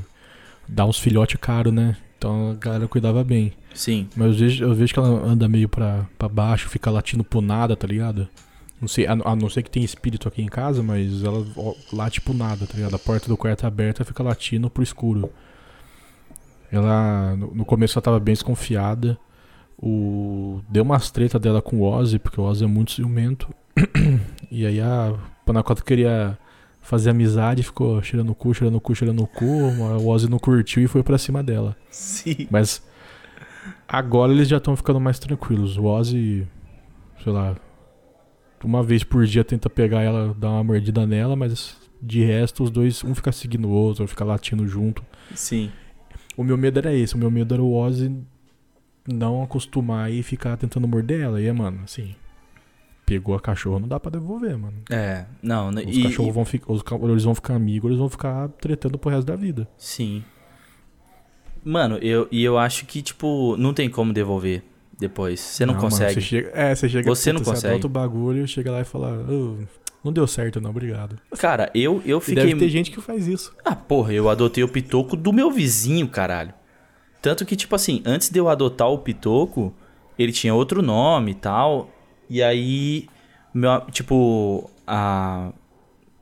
[0.68, 1.96] dá uns filhotes caros, né?
[2.18, 3.52] Então a galera cuidava bem.
[3.74, 4.09] Sim.
[4.16, 7.40] Mas eu vejo, eu vejo que ela anda meio pra, pra baixo, fica latindo pro
[7.40, 8.28] nada, tá ligado?
[8.80, 11.44] Não sei, a, a não ser que tem espírito aqui em casa, mas ela
[11.92, 12.96] late pro nada, tá ligado?
[12.96, 15.30] A porta do quarto é aberta fica latindo pro escuro.
[16.72, 19.18] Ela, no, no começo ela tava bem desconfiada.
[19.78, 23.48] O, deu umas treta dela com o Ozzy, porque o Ozzy é muito ciumento.
[24.50, 26.38] e aí a Panacota queria
[26.80, 29.44] fazer amizade, ficou cheirando o cu, cheirando o cu, cheirando o cu.
[29.44, 31.76] O Ozzy não curtiu e foi pra cima dela.
[31.90, 32.46] Sim.
[32.50, 32.83] Mas
[33.90, 35.76] agora eles já estão ficando mais tranquilos.
[35.76, 36.46] O Ozzy,
[37.22, 37.57] sei lá,
[38.62, 42.70] uma vez por dia tenta pegar ela, dar uma mordida nela, mas de resto os
[42.70, 45.05] dois, um fica seguindo o outro, fica latindo junto.
[45.35, 45.72] Sim.
[46.37, 48.16] O meu medo era esse, o meu medo era o Ozzy
[49.09, 51.42] não acostumar e ficar tentando morder ela.
[51.42, 52.14] E é, mano, assim,
[53.05, 54.83] pegou a cachorra, não dá pra devolver, mano.
[54.88, 58.09] É, não, né, Os e, cachorros vão ficar, os, eles vão ficar amigos, eles vão
[58.09, 59.68] ficar tretando pro resto da vida.
[59.76, 60.22] Sim.
[61.64, 64.62] Mano, eu, e eu acho que, tipo, não tem como devolver
[64.99, 65.40] depois.
[65.40, 66.14] Você não, mano, consegue.
[66.14, 67.75] você chega, é, você chega Você não consegue.
[67.75, 69.57] adota o bagulho, chega lá e fala, "Ô,
[70.05, 71.16] não deu certo não, obrigado.
[71.38, 72.44] Cara, eu, eu E fiquei.
[72.46, 73.53] deve ter gente que faz isso.
[73.64, 76.55] Ah, porra, eu adotei o pitoco do meu vizinho, caralho.
[77.20, 79.75] Tanto que, tipo assim, antes de eu adotar o pitoco,
[80.18, 81.90] ele tinha outro nome e tal.
[82.31, 83.07] E aí,
[83.53, 85.53] meu, tipo, a,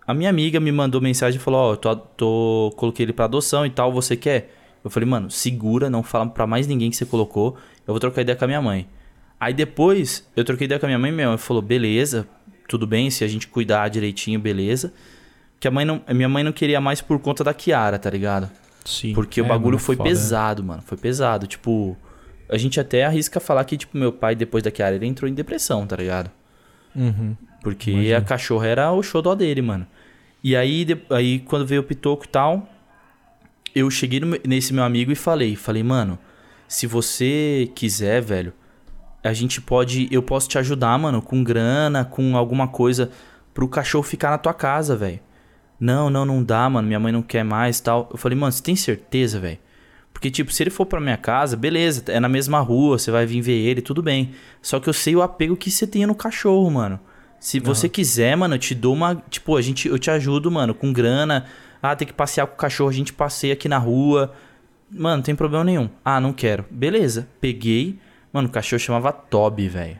[0.05, 3.27] a minha amiga me mandou mensagem e falou: Ó, eu tô, tô- coloquei ele pra
[3.27, 4.53] adoção e tal, você quer?
[4.84, 7.56] Eu falei, mano, segura, não fala pra mais ninguém que você colocou.
[7.86, 8.88] Eu vou trocar ideia com a minha mãe.
[9.40, 12.26] Aí depois, eu troquei ideia com a minha mãe e minha mãe falou: beleza,
[12.68, 14.92] tudo bem, se a gente cuidar direitinho, beleza.
[15.60, 18.08] Que a, mãe não, a minha mãe não queria mais por conta da Kiara, tá
[18.10, 18.48] ligado?
[18.84, 19.12] Sim.
[19.12, 20.08] Porque o É, bagulho mano, foi foda.
[20.08, 20.82] pesado, mano.
[20.86, 21.46] Foi pesado.
[21.46, 21.96] Tipo,
[22.48, 25.34] a gente até arrisca falar que, tipo, meu pai, depois da Kiara, ele entrou em
[25.34, 26.30] depressão, tá ligado?
[26.94, 27.36] Uhum.
[27.62, 28.16] Porque Imagino.
[28.16, 29.86] a cachorra era o xodó dele, mano.
[30.42, 32.68] E aí, de- aí quando veio o pitoco e tal,
[33.78, 36.18] eu cheguei no nesse meu amigo e falei, falei, mano,
[36.66, 38.52] se você quiser, velho,
[39.22, 43.10] a gente pode, eu posso te ajudar, mano, com grana, com alguma coisa
[43.54, 45.20] pro cachorro ficar na tua casa, velho.
[45.80, 48.08] Não, não, não dá, mano, minha mãe não quer mais, tal.
[48.10, 49.58] Eu falei, mano, você tem certeza, velho?
[50.12, 53.24] Porque, tipo, se ele for pra minha casa, beleza, é na mesma rua, você vai
[53.24, 54.32] vir ver ele, tudo bem.
[54.60, 56.98] Só que eu sei o apego que você tem no cachorro, mano.
[57.38, 59.22] Se você quiser, mano, eu te dou uma.
[59.30, 61.46] Tipo, a gente, eu te ajudo, mano, com grana.
[61.82, 64.32] Ah, tem que passear com o cachorro, a gente passeia aqui na rua.
[64.90, 65.88] Mano, não tem problema nenhum.
[66.04, 66.64] Ah, não quero.
[66.70, 67.28] Beleza.
[67.40, 67.98] Peguei.
[68.32, 69.98] Mano, o cachorro chamava Toby, velho.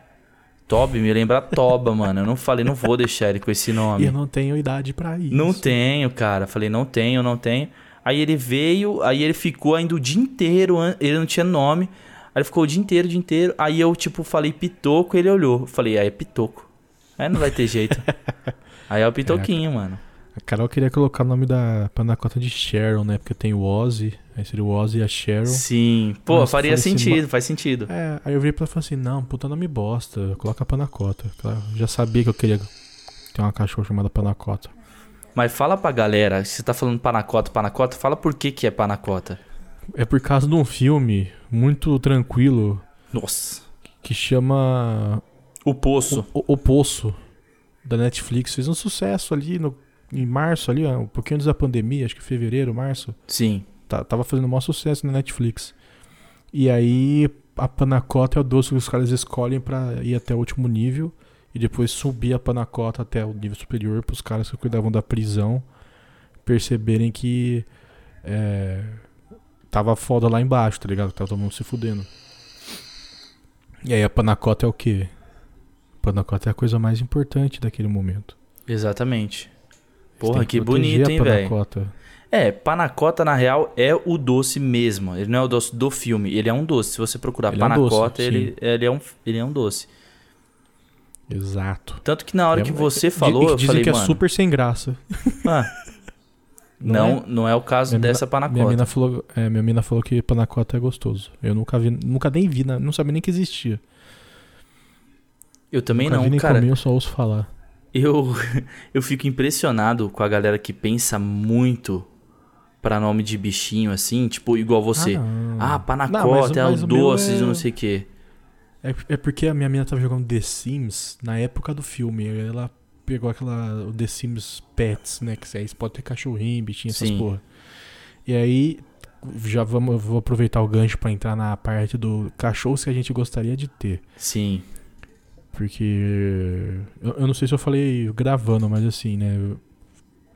[0.67, 2.21] Toby me lembra Toba, mano.
[2.21, 4.05] Eu não falei, não vou deixar ele com esse nome.
[4.05, 5.35] eu não tenho idade pra isso.
[5.35, 6.47] Não tenho, cara.
[6.47, 7.69] Falei, não tenho, não tenho.
[8.05, 11.89] Aí ele veio, aí ele ficou ainda o dia inteiro, ele não tinha nome.
[12.35, 13.55] Aí ele ficou o dia inteiro, o dia inteiro.
[13.59, 15.61] Aí eu, tipo, falei pitoco, ele olhou.
[15.61, 16.69] Eu falei, aí é pitoco.
[17.19, 18.01] Aí não vai ter jeito.
[18.89, 19.99] aí é o pitoquinho, mano.
[20.39, 23.19] A Carol queria colocar o nome da panacota de Sharon, né?
[23.19, 25.47] Porque tem o Ozzy, aí seria o Ozzy e a Sharon.
[25.47, 26.15] Sim.
[26.25, 27.87] Pô, Nossa, faria assim, sentido, faz sentido.
[27.91, 30.67] É, aí eu virei pra ela e falei assim, não, puta nome bosta, coloca a
[30.67, 31.25] panacota.
[31.43, 32.61] Ela já sabia que eu queria
[33.35, 34.71] ter uma cachorra chamada panacota.
[35.35, 38.71] Mas fala pra galera, se você tá falando panacota, panacota, fala por que que é
[38.71, 39.41] panacota.
[39.95, 42.81] É por causa de um filme muito tranquilo
[43.13, 43.63] Nossa.
[44.03, 45.21] que chama
[45.65, 46.25] O Poço.
[46.33, 47.13] O, o Poço,
[47.85, 48.55] da Netflix.
[48.55, 49.75] Fez um sucesso ali no,
[50.13, 53.15] em março, ali, ó, um pouquinho antes da pandemia, acho que fevereiro, março.
[53.27, 53.65] Sim.
[53.87, 55.75] Tá- tava fazendo o maior sucesso na Netflix.
[56.53, 60.39] E aí a panacota é o doce que os caras escolhem pra ir até o
[60.39, 61.13] último nível
[61.55, 65.63] e depois subir a panacota até o nível superior pros caras que cuidavam da prisão
[66.45, 67.65] perceberem que
[68.25, 68.83] é,
[69.71, 71.13] tava foda lá embaixo, tá ligado?
[71.13, 72.07] Tava todo mundo se fudendo.
[73.85, 75.09] E aí a panacota é o quê?
[75.99, 78.37] A panacota é a coisa mais importante daquele momento.
[78.67, 79.51] Exatamente.
[80.19, 80.65] Porra, que proteger
[80.99, 81.49] bonito, hein, velho?
[81.49, 81.99] panacota.
[82.31, 85.17] É, panacota na real é o doce mesmo.
[85.17, 86.91] Ele não é o doce do filme, ele é um doce.
[86.93, 89.51] Se você procurar Ele é um panacota, doce, ele, ele, é um, ele é um
[89.53, 89.87] doce.
[91.31, 92.01] Exato.
[92.03, 94.07] Tanto que na hora É- que você Di- falou, eu dizem falei, que mano, é
[94.07, 94.97] super sem graça.
[95.47, 95.65] ah,
[96.81, 97.23] não, é?
[97.27, 98.65] não é o caso Minha dessa Minha panacota.
[98.69, 101.31] mina, falou, é, minha mina falou que panacota é gostoso.
[101.43, 103.81] Eu nunca vi, nunca nem vi, na- não sabia nem que existia.
[105.71, 106.55] Eu também nunca vi não, nem cara.
[106.57, 107.47] comi, eu só ouço falar.
[108.01, 108.35] Eu,
[108.95, 112.05] eu fico impressionado com a galera que pensa muito
[112.81, 115.17] pra nome de bichinho assim, tipo, igual você.
[115.19, 115.57] não.
[115.61, 116.31] Ah, panacota, Não,
[117.11, 118.07] mas- é mas é- não sei o quê.
[118.83, 122.27] É, é porque a minha mina tava jogando The Sims na época do filme.
[122.29, 122.71] Ela
[123.05, 123.87] pegou aquela.
[123.89, 125.35] O The Sims Pets, né?
[125.35, 127.19] Que aí você pode ter cachorrinho, bichinho, essas Sim.
[127.19, 127.43] porra.
[128.27, 128.79] E aí.
[129.45, 133.13] Já vamos, vou aproveitar o gancho pra entrar na parte do cachorros que a gente
[133.13, 134.01] gostaria de ter.
[134.17, 134.63] Sim.
[135.59, 136.79] Porque.
[137.03, 139.37] Eu, eu não sei se eu falei gravando, mas assim, né?
[139.37, 139.61] eu-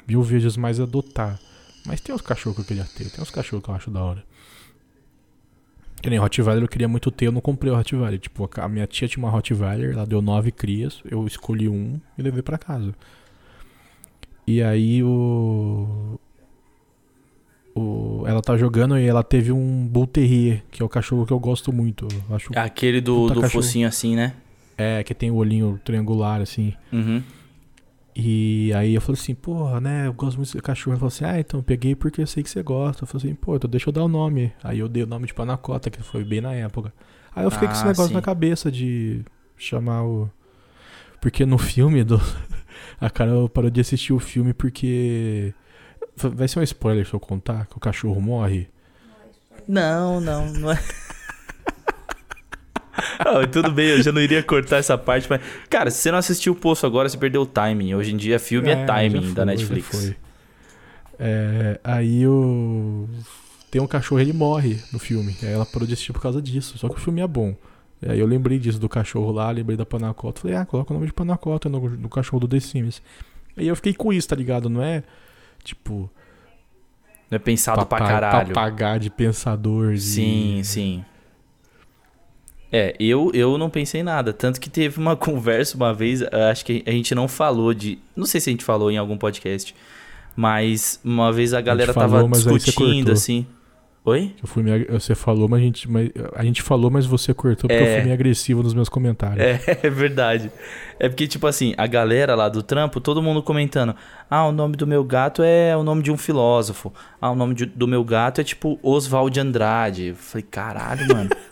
[0.06, 1.38] Mil vezes mais adotar.
[1.86, 3.08] Mas tem uns cachorros que eu queria ter.
[3.08, 4.24] Tem uns cachorros que eu acho da hora.
[6.02, 8.18] Que nem Rottweiler eu queria muito ter, eu não comprei o Rottweiler.
[8.18, 12.22] Tipo, a minha tia tinha uma Rottweiler, ela deu nove crias, eu escolhi um e
[12.22, 12.92] levei pra casa.
[14.44, 16.18] E aí o.
[17.76, 21.32] o ela tá jogando e ela teve um Bull Terrier, que é o cachorro que
[21.32, 22.08] eu gosto muito.
[22.28, 23.62] Eu acho, Aquele do, do cachorro.
[23.62, 24.34] focinho assim, né?
[24.76, 26.74] É, que tem o olhinho triangular, assim.
[26.92, 27.22] Uhum.
[28.14, 30.92] E aí eu falei assim, porra, né, eu gosto muito desse cachorro.
[30.94, 33.04] Ele falou assim, ah, então eu peguei porque eu sei que você gosta.
[33.04, 34.52] Eu falei assim, pô, então deixa eu dar o nome.
[34.62, 36.92] Aí eu dei o nome de Panacota, que foi bem na época.
[37.34, 38.14] Aí eu fiquei com esse Ah, negócio sim.
[38.14, 39.22] na cabeça de
[39.56, 40.30] chamar o.
[41.20, 42.20] Porque no filme do.
[43.00, 45.54] A Carol parou de assistir o filme porque.
[46.14, 48.68] Vai ser um spoiler se eu contar que o cachorro morre.
[49.66, 50.78] Não, não, não é.
[53.18, 55.40] Ah, tudo bem, eu já não iria cortar essa parte, mas.
[55.70, 57.94] Cara, se você não assistiu o Poço agora, você perdeu o timing.
[57.94, 59.88] Hoje em dia, filme é, já timing foi, da Netflix.
[59.88, 60.16] foi.
[61.18, 63.08] É, aí o.
[63.70, 65.34] Tem um cachorro, ele morre no filme.
[65.42, 66.76] Aí ela parou de assistir por causa disso.
[66.76, 67.54] Só que o filme é bom.
[68.06, 70.40] Aí eu lembrei disso do cachorro lá, lembrei da Panacota.
[70.40, 73.00] Falei, ah, coloca o nome de Panacota no, no cachorro do The Sims.
[73.56, 74.68] Aí eu fiquei com isso, tá ligado?
[74.68, 75.02] Não é
[75.62, 76.10] tipo.
[77.30, 78.48] Não é pensado pra caralho.
[78.48, 79.94] Papagar de pensador.
[79.94, 80.00] De...
[80.00, 81.04] Sim, sim.
[82.72, 84.32] É, eu, eu não pensei em nada.
[84.32, 87.98] Tanto que teve uma conversa uma vez, acho que a gente não falou de.
[88.16, 89.74] Não sei se a gente falou em algum podcast.
[90.34, 93.46] Mas uma vez a galera falou, tava discutindo assim.
[94.04, 94.34] Oi?
[94.42, 97.68] Eu fui meio, você falou, mas a gente, mas a gente falou, mas você cortou
[97.68, 97.88] porque É.
[97.88, 99.38] eu fui meio agressivo nos meus comentários.
[99.40, 100.50] É, é verdade.
[100.98, 103.94] É porque, tipo assim, a galera lá do trampo, todo mundo comentando:
[104.28, 106.92] ah, o nome do meu gato é o nome de um filósofo.
[107.20, 110.06] Ah, o nome de- do meu gato é tipo Oswald de Andrade.
[110.06, 111.30] Eu falei, caralho, mano.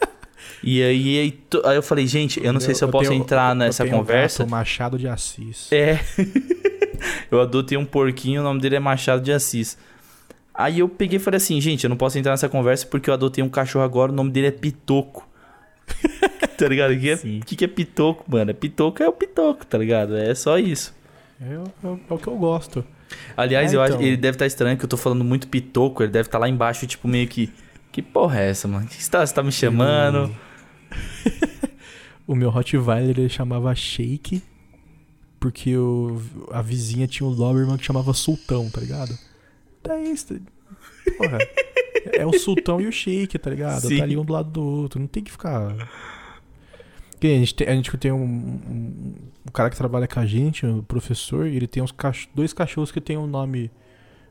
[0.62, 3.50] e aí, aí, aí eu falei, gente, eu não sei se eu, posso tenho- entrar
[3.52, 4.42] eu nessa tenho um conversa.
[4.44, 5.70] gato, Machado de Assis.
[5.72, 5.98] É.
[7.30, 9.76] eu adotei um porquinho, o nome dele é Machado de Assis.
[10.54, 13.14] Aí eu peguei e falei assim, gente, eu não posso entrar nessa conversa porque eu
[13.14, 15.26] adotei um cachorro agora, o nome dele é Pitoco.
[16.58, 16.92] tá ligado?
[16.92, 18.52] O que, é, que, que é Pitoco, mano?
[18.54, 20.16] Pitoco é o Pitoco, tá ligado?
[20.16, 20.94] É só isso.
[21.40, 22.84] É, o- é o- é o que eu gosto.
[23.36, 24.06] Aliás, É, eu acho então.
[24.06, 26.86] ele deve estar estranho que eu tô falando muito Pitoco, ele deve estar lá embaixo,
[26.86, 27.50] tipo, meio que.
[27.92, 28.86] Que porra é essa, mano?
[28.86, 30.34] Que você tá, você tá me chamando?
[32.26, 34.40] O meu Rottweiler ele chamava Shake
[35.40, 36.22] porque o,
[36.52, 39.18] a vizinha tinha um Doberman que chamava Sultão, tá ligado?
[39.82, 40.38] Daí, isso-
[41.18, 41.38] porra,
[42.12, 43.80] é o Sultão e o Shake, tá ligado?
[43.88, 43.96] Sim.
[43.96, 45.74] Tá ali um do lado do outro, não tem que ficar...
[47.20, 49.14] A gente tem, a gente tem um, um,
[49.48, 52.52] um cara que trabalha com a gente, um professor, e ele tem uns cach dois
[52.52, 53.72] cachorros que tem um nome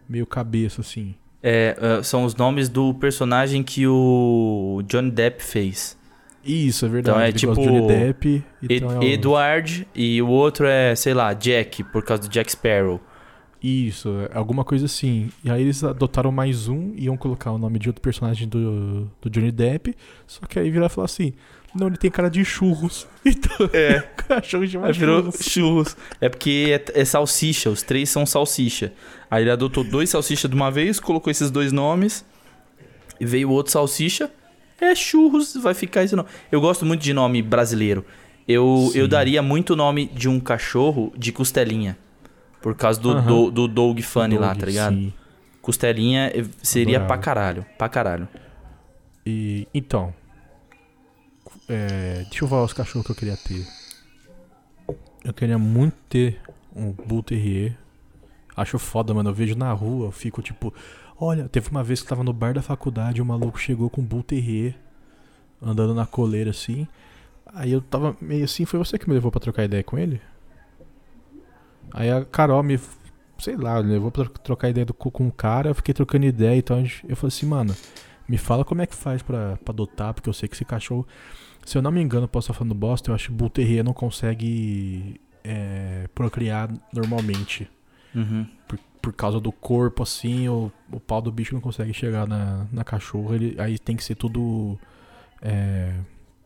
[0.08, 1.16] meio cabeça, assim.
[1.42, 5.98] É, ah, são os nomes do personagem que o Johnny Depp fez.
[6.44, 7.18] Isso, é verdade.
[7.18, 8.44] Então é tipo Johnny Depp.
[8.64, 12.30] Ed- Então é o- Edward e o outro é, sei lá, Jack, por causa do
[12.30, 13.00] Jack Sparrow.
[13.62, 15.30] Isso, é alguma coisa assim.
[15.44, 19.10] E aí eles adotaram mais um e iam colocar o nome de outro personagem do,
[19.22, 19.94] do Johnny Depp.
[20.26, 21.34] Só que aí viraram e falaram assim:
[21.76, 23.06] Não, ele tem cara de churros.
[23.26, 24.02] Então, É.
[24.42, 25.46] cachorro chama Aí virou churros.
[25.46, 25.98] churros.
[26.22, 28.94] É porque é, é salsicha, os três são salsicha.
[29.30, 32.24] Aí ele adotou dois salsicha de uma vez, colocou esses dois nomes.
[33.20, 34.32] E veio outro salsicha.
[34.80, 36.30] É churros, vai ficar esse nome.
[36.52, 38.06] Eu gosto muito de nome brasileiro.
[38.48, 41.98] Eu, eu daria muito nome de um cachorro de costelinha.
[42.62, 43.26] Por causa do, Aham.
[43.26, 44.96] do, do Doug Funny lá, tá ligado?
[44.96, 45.14] sim.
[45.62, 47.08] Costelinha eh, seria Adorava.
[47.08, 47.66] pra caralho.
[47.78, 48.28] Pra caralho.
[49.26, 50.14] E então.
[51.68, 53.66] é, deixa eu falar os cachorros que eu queria ter.
[55.30, 56.42] Eu queria muito ter
[56.76, 57.78] um Bull Terrier.
[58.58, 59.30] Acho foda, mano.
[59.30, 60.74] Eu vejo na rua, eu fico tipo.
[61.20, 64.02] Olha, teve uma vez que eu tava no bar da faculdade, o maluco chegou com
[64.02, 64.76] um Bull Terrier
[65.62, 66.88] andando na coleira assim.
[67.46, 70.20] Aí eu tava meio assim, foi você que me levou pra trocar ideia com ele?
[71.94, 72.80] Aí a Carol me.
[73.38, 76.84] Sei lá, levou pra trocar ideia do, com o cara, eu fiquei trocando ideia, então
[77.08, 77.76] eu falei assim, mano,
[78.28, 81.08] me fala como é que faz pra, pra adotar, porque eu sei que esse cachorro.
[81.70, 83.94] Se eu não me engano, posso estar falando bosta, eu acho que Bull Terrier não
[83.94, 87.70] consegue é, procriar normalmente.
[88.16, 88.48] Uhum.
[88.68, 92.66] Por, por causa do corpo, assim, o, o pau do bicho não consegue chegar na,
[92.72, 94.80] na cachorra, ele, aí tem que ser tudo.
[95.42, 95.94] É,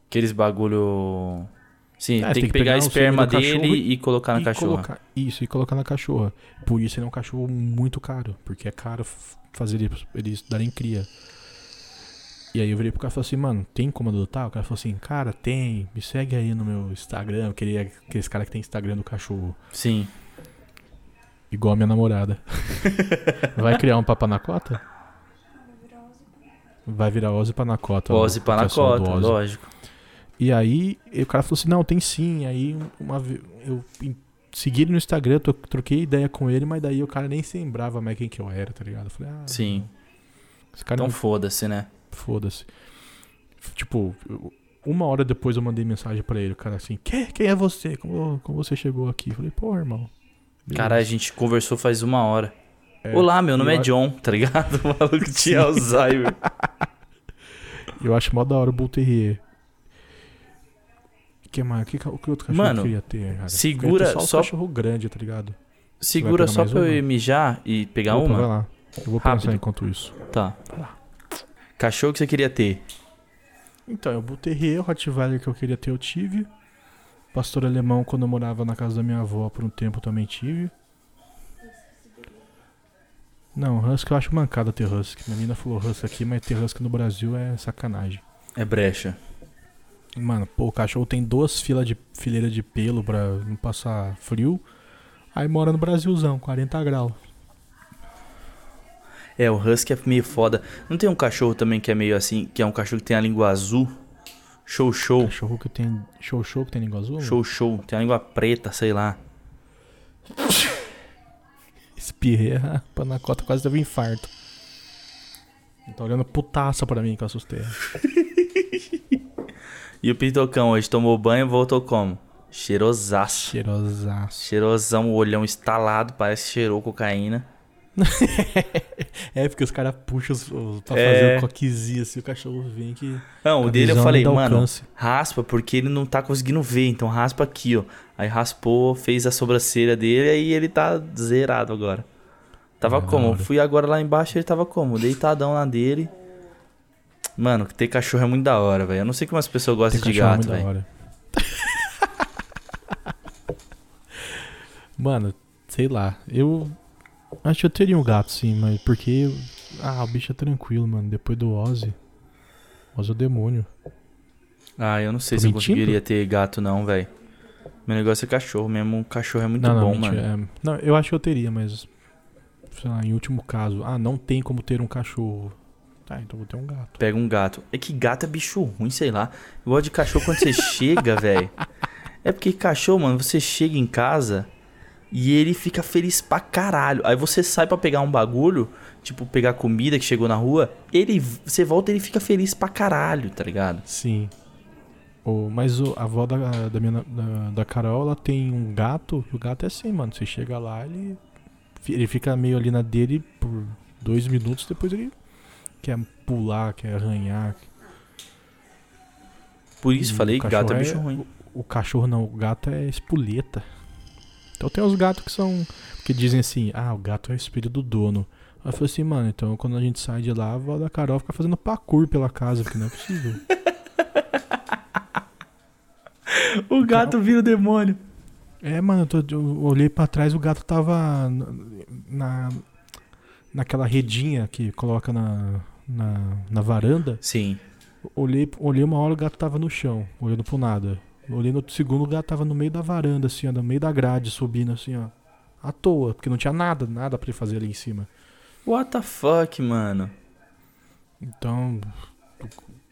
[0.10, 1.48] Aqueles bagulho.
[1.98, 4.44] Sim, É, tem, que pegar, a o sangue esperma dele e- e colocar na e
[4.44, 4.68] cachorra.
[4.74, 6.34] colocar- isso, e colocar na cachorra.
[6.66, 9.06] Por isso ele é um cachorro muito caro, porque é caro
[9.54, 11.08] fazer eles, eles darem cria.
[12.54, 14.48] E aí eu virei pro cara e falei assim, mano, tem como adotar?
[14.48, 17.48] O cara falou assim, cara, tem, me segue aí no meu Instagram.
[17.48, 20.08] Eu queria aqueles cara que tem Instagram do cachorro, Sim.
[21.52, 22.38] igual a minha namorada.
[23.58, 24.80] Vai criar um papanacota?
[26.86, 28.13] Vai virar Ozzy Panacota.
[28.13, 29.22] Ozzy do Panacota, Ozzy.
[29.26, 29.68] lógico.
[30.39, 32.46] E aí o cara falou assim, não, tem sim.
[32.46, 33.24] Aí uma
[33.66, 33.84] eu
[34.52, 37.58] segui ele no Instagram, tro- troquei ideia com ele, mas daí o cara nem se
[37.58, 39.06] lembrava mais quem que eu era, tá ligado?
[39.06, 39.86] Eu falei, ah, Sim.
[40.76, 41.88] esse cara Então não foda-se, né?
[42.13, 42.65] Foda-se.
[43.76, 44.15] Tipo,
[44.86, 47.95] uma hora depois eu mandei mensagem pra ele, o cara assim, quem, quem é você?
[47.97, 49.30] Como, como você chegou aqui?
[49.32, 50.10] Eu falei, pô, irmão.
[50.65, 52.54] beleza." Cara, a gente conversou faz uma hora.
[53.04, 54.80] É, Olá, meu nome é a- John, tá ligado?
[54.84, 56.34] O maluco tinha Alzheimer.
[58.04, 59.39] Eu acho mó da hora o Bull Terrier.
[61.52, 61.88] Que mais?
[61.88, 63.49] Que, que outro cachorro Mano, eu queria ter, cara?
[63.49, 65.54] segura só, só- cachorro grande, tá ligado?
[66.02, 68.47] Segura só pra eu mijar e pegar Opa, vai uma.
[68.47, 68.67] lá.
[68.97, 69.54] Eu vou pensar Rápido.
[69.54, 70.13] enquanto isso.
[70.32, 70.56] Tá.
[71.78, 72.82] Cachorro que você queria ter.
[73.88, 76.48] Então, o Bull Terrier, o Rottweiler que eu queria ter, eu tive.
[77.34, 80.26] Pastor alemão, quando eu morava na casa da minha avó por um tempo, eu também
[80.26, 80.70] tive.
[83.56, 85.24] Não, Husky eu acho mancada ter Husky.
[85.28, 88.22] Minha menina falou Husky aqui, mas ter Husky no Brasil é sacanagem.
[88.56, 89.18] É brecha.
[90.16, 94.60] Mano, pô, o cachorro tem duas filas de fileira de pelo pra não passar frio.
[95.36, 97.14] Aí mora no Brasilzão, 40 graus.
[99.38, 100.62] É, o Husky é meio foda.
[100.89, 103.17] Não tem um cachorro também que é meio assim, que é um cachorro que tem
[103.17, 103.88] a língua azul?
[104.65, 105.26] Show show.
[105.26, 106.02] Cachorro que tem.
[106.19, 107.19] Show show que tem língua azul?
[107.22, 107.84] Show show.
[107.86, 109.17] Tem a língua preta, sei lá.
[111.96, 114.30] Espirrei, a panacota quase teve um infarto.
[115.98, 117.60] Tá olhando putaça pra mim que eu assustei.
[120.04, 122.19] E o Pitocão hoje tomou banho e voltou como?
[122.52, 123.52] Cheirosaço.
[123.52, 124.43] Cheirosaço.
[124.43, 127.48] Cheirosão, o olhão estalado, parece que cheirou cocaína.
[129.36, 131.13] É, porque os caras puxam os, os, pra É.
[131.13, 133.17] fazer o coquezinho assim, o cachorro vem que.
[133.43, 134.84] Não, o dele eu falei, mano, alcance.
[134.95, 137.84] raspa porque ele não tá conseguindo ver, então raspa aqui, ó.
[138.17, 142.06] Aí raspou, fez a sobrancelha dele e ele tá zerado agora.
[142.79, 143.36] Tava É, como?
[143.38, 144.99] Fui agora lá embaixo ele tava como?
[144.99, 146.10] Deitadão lá dele.
[147.38, 149.00] Mano, ter cachorro é muito da hora, velho.
[149.00, 150.67] Eu não sei como as pessoas gostam Tem de cachorro gato, velho.
[150.67, 150.87] hora.
[154.98, 155.33] Mano,
[155.67, 156.15] sei lá.
[156.27, 156.69] Eu
[157.44, 159.34] acho que eu teria um gato sim, mas porque.
[159.81, 161.10] Ah, o bicho é tranquilo, mano.
[161.10, 161.94] Depois do Ozzy.
[162.96, 163.65] Ozzy é o demônio.
[164.77, 165.75] Ah, eu não sei Tô se eu mentindo?
[165.77, 167.08] conseguiria ter gato não, velho.
[167.86, 169.04] Meu negócio é cachorro mesmo.
[169.06, 170.44] Cachorro é muito não, não, bom, mentira, mano.
[170.44, 171.88] é- não, eu acho que eu teria, mas.
[172.71, 173.84] Sei lá, em último caso.
[173.84, 175.52] Ah, não tem como ter um cachorro.
[176.06, 176.98] Tá, então vou ter um gato.
[177.00, 177.63] Pega um gato.
[177.71, 179.31] É que gato é bicho ruim, sei lá.
[179.65, 181.50] Eu gosto de cachorro quando você chega, velho.
[182.23, 184.48] É porque cachorro, mano, você chega em casa
[185.16, 187.02] e ele fica feliz pra caralho.
[187.06, 188.68] Aí você sai pra pegar um bagulho,
[189.04, 192.68] tipo pegar comida que chegou na rua, ele você volta e ele fica feliz pra
[192.68, 193.82] caralho, tá ligado?
[193.86, 194.28] Sim.
[195.24, 199.24] O, mas o- a avó da, da, minha, da, da Carol, ela tem um gato.
[199.32, 200.14] O gato é assim, mano.
[200.14, 201.18] Você chega lá, ele,
[201.88, 203.64] ele fica meio ali na dele por
[204.02, 204.66] dois minutos.
[204.66, 205.12] Depois ele
[205.82, 207.56] quer pular, quer arranhar.
[209.82, 211.26] Por isso E falei, gato é bicho ruim.
[211.54, 213.64] O, o cachorro não, o gato é espoleta.
[214.64, 215.66] Então tem os gatos que são.
[216.06, 218.26] que dizem assim, ah, o gato é o espírito do dono.
[218.64, 220.90] Aí eu falei assim, mano, então quando a gente sai de lá, a avó da
[220.90, 223.36] Carol fica fazendo parkour pela casa, porque não é possível.
[226.70, 227.98] O gato vira o demônio.
[228.62, 231.48] É, mano, eu, tô- eu olhei pra trás, o gato tava na,
[232.10, 232.50] na-
[233.54, 237.18] naquela redinha que coloca na, na, na varanda.
[237.22, 237.58] Sim.
[238.16, 241.00] Olhei, olhei uma hora, o gato tava no chão, olhando pro nada.
[241.30, 244.30] Olhei no segundo, gato tava no meio da varanda, assim, ó, no meio da grade,
[244.30, 245.08] subindo assim, ó.
[245.62, 248.08] À toa, porque não tinha nada, nada pra ele fazer ali em cima.
[248.65, 250.10] What the fuck, mano?
[251.21, 251.80] Então,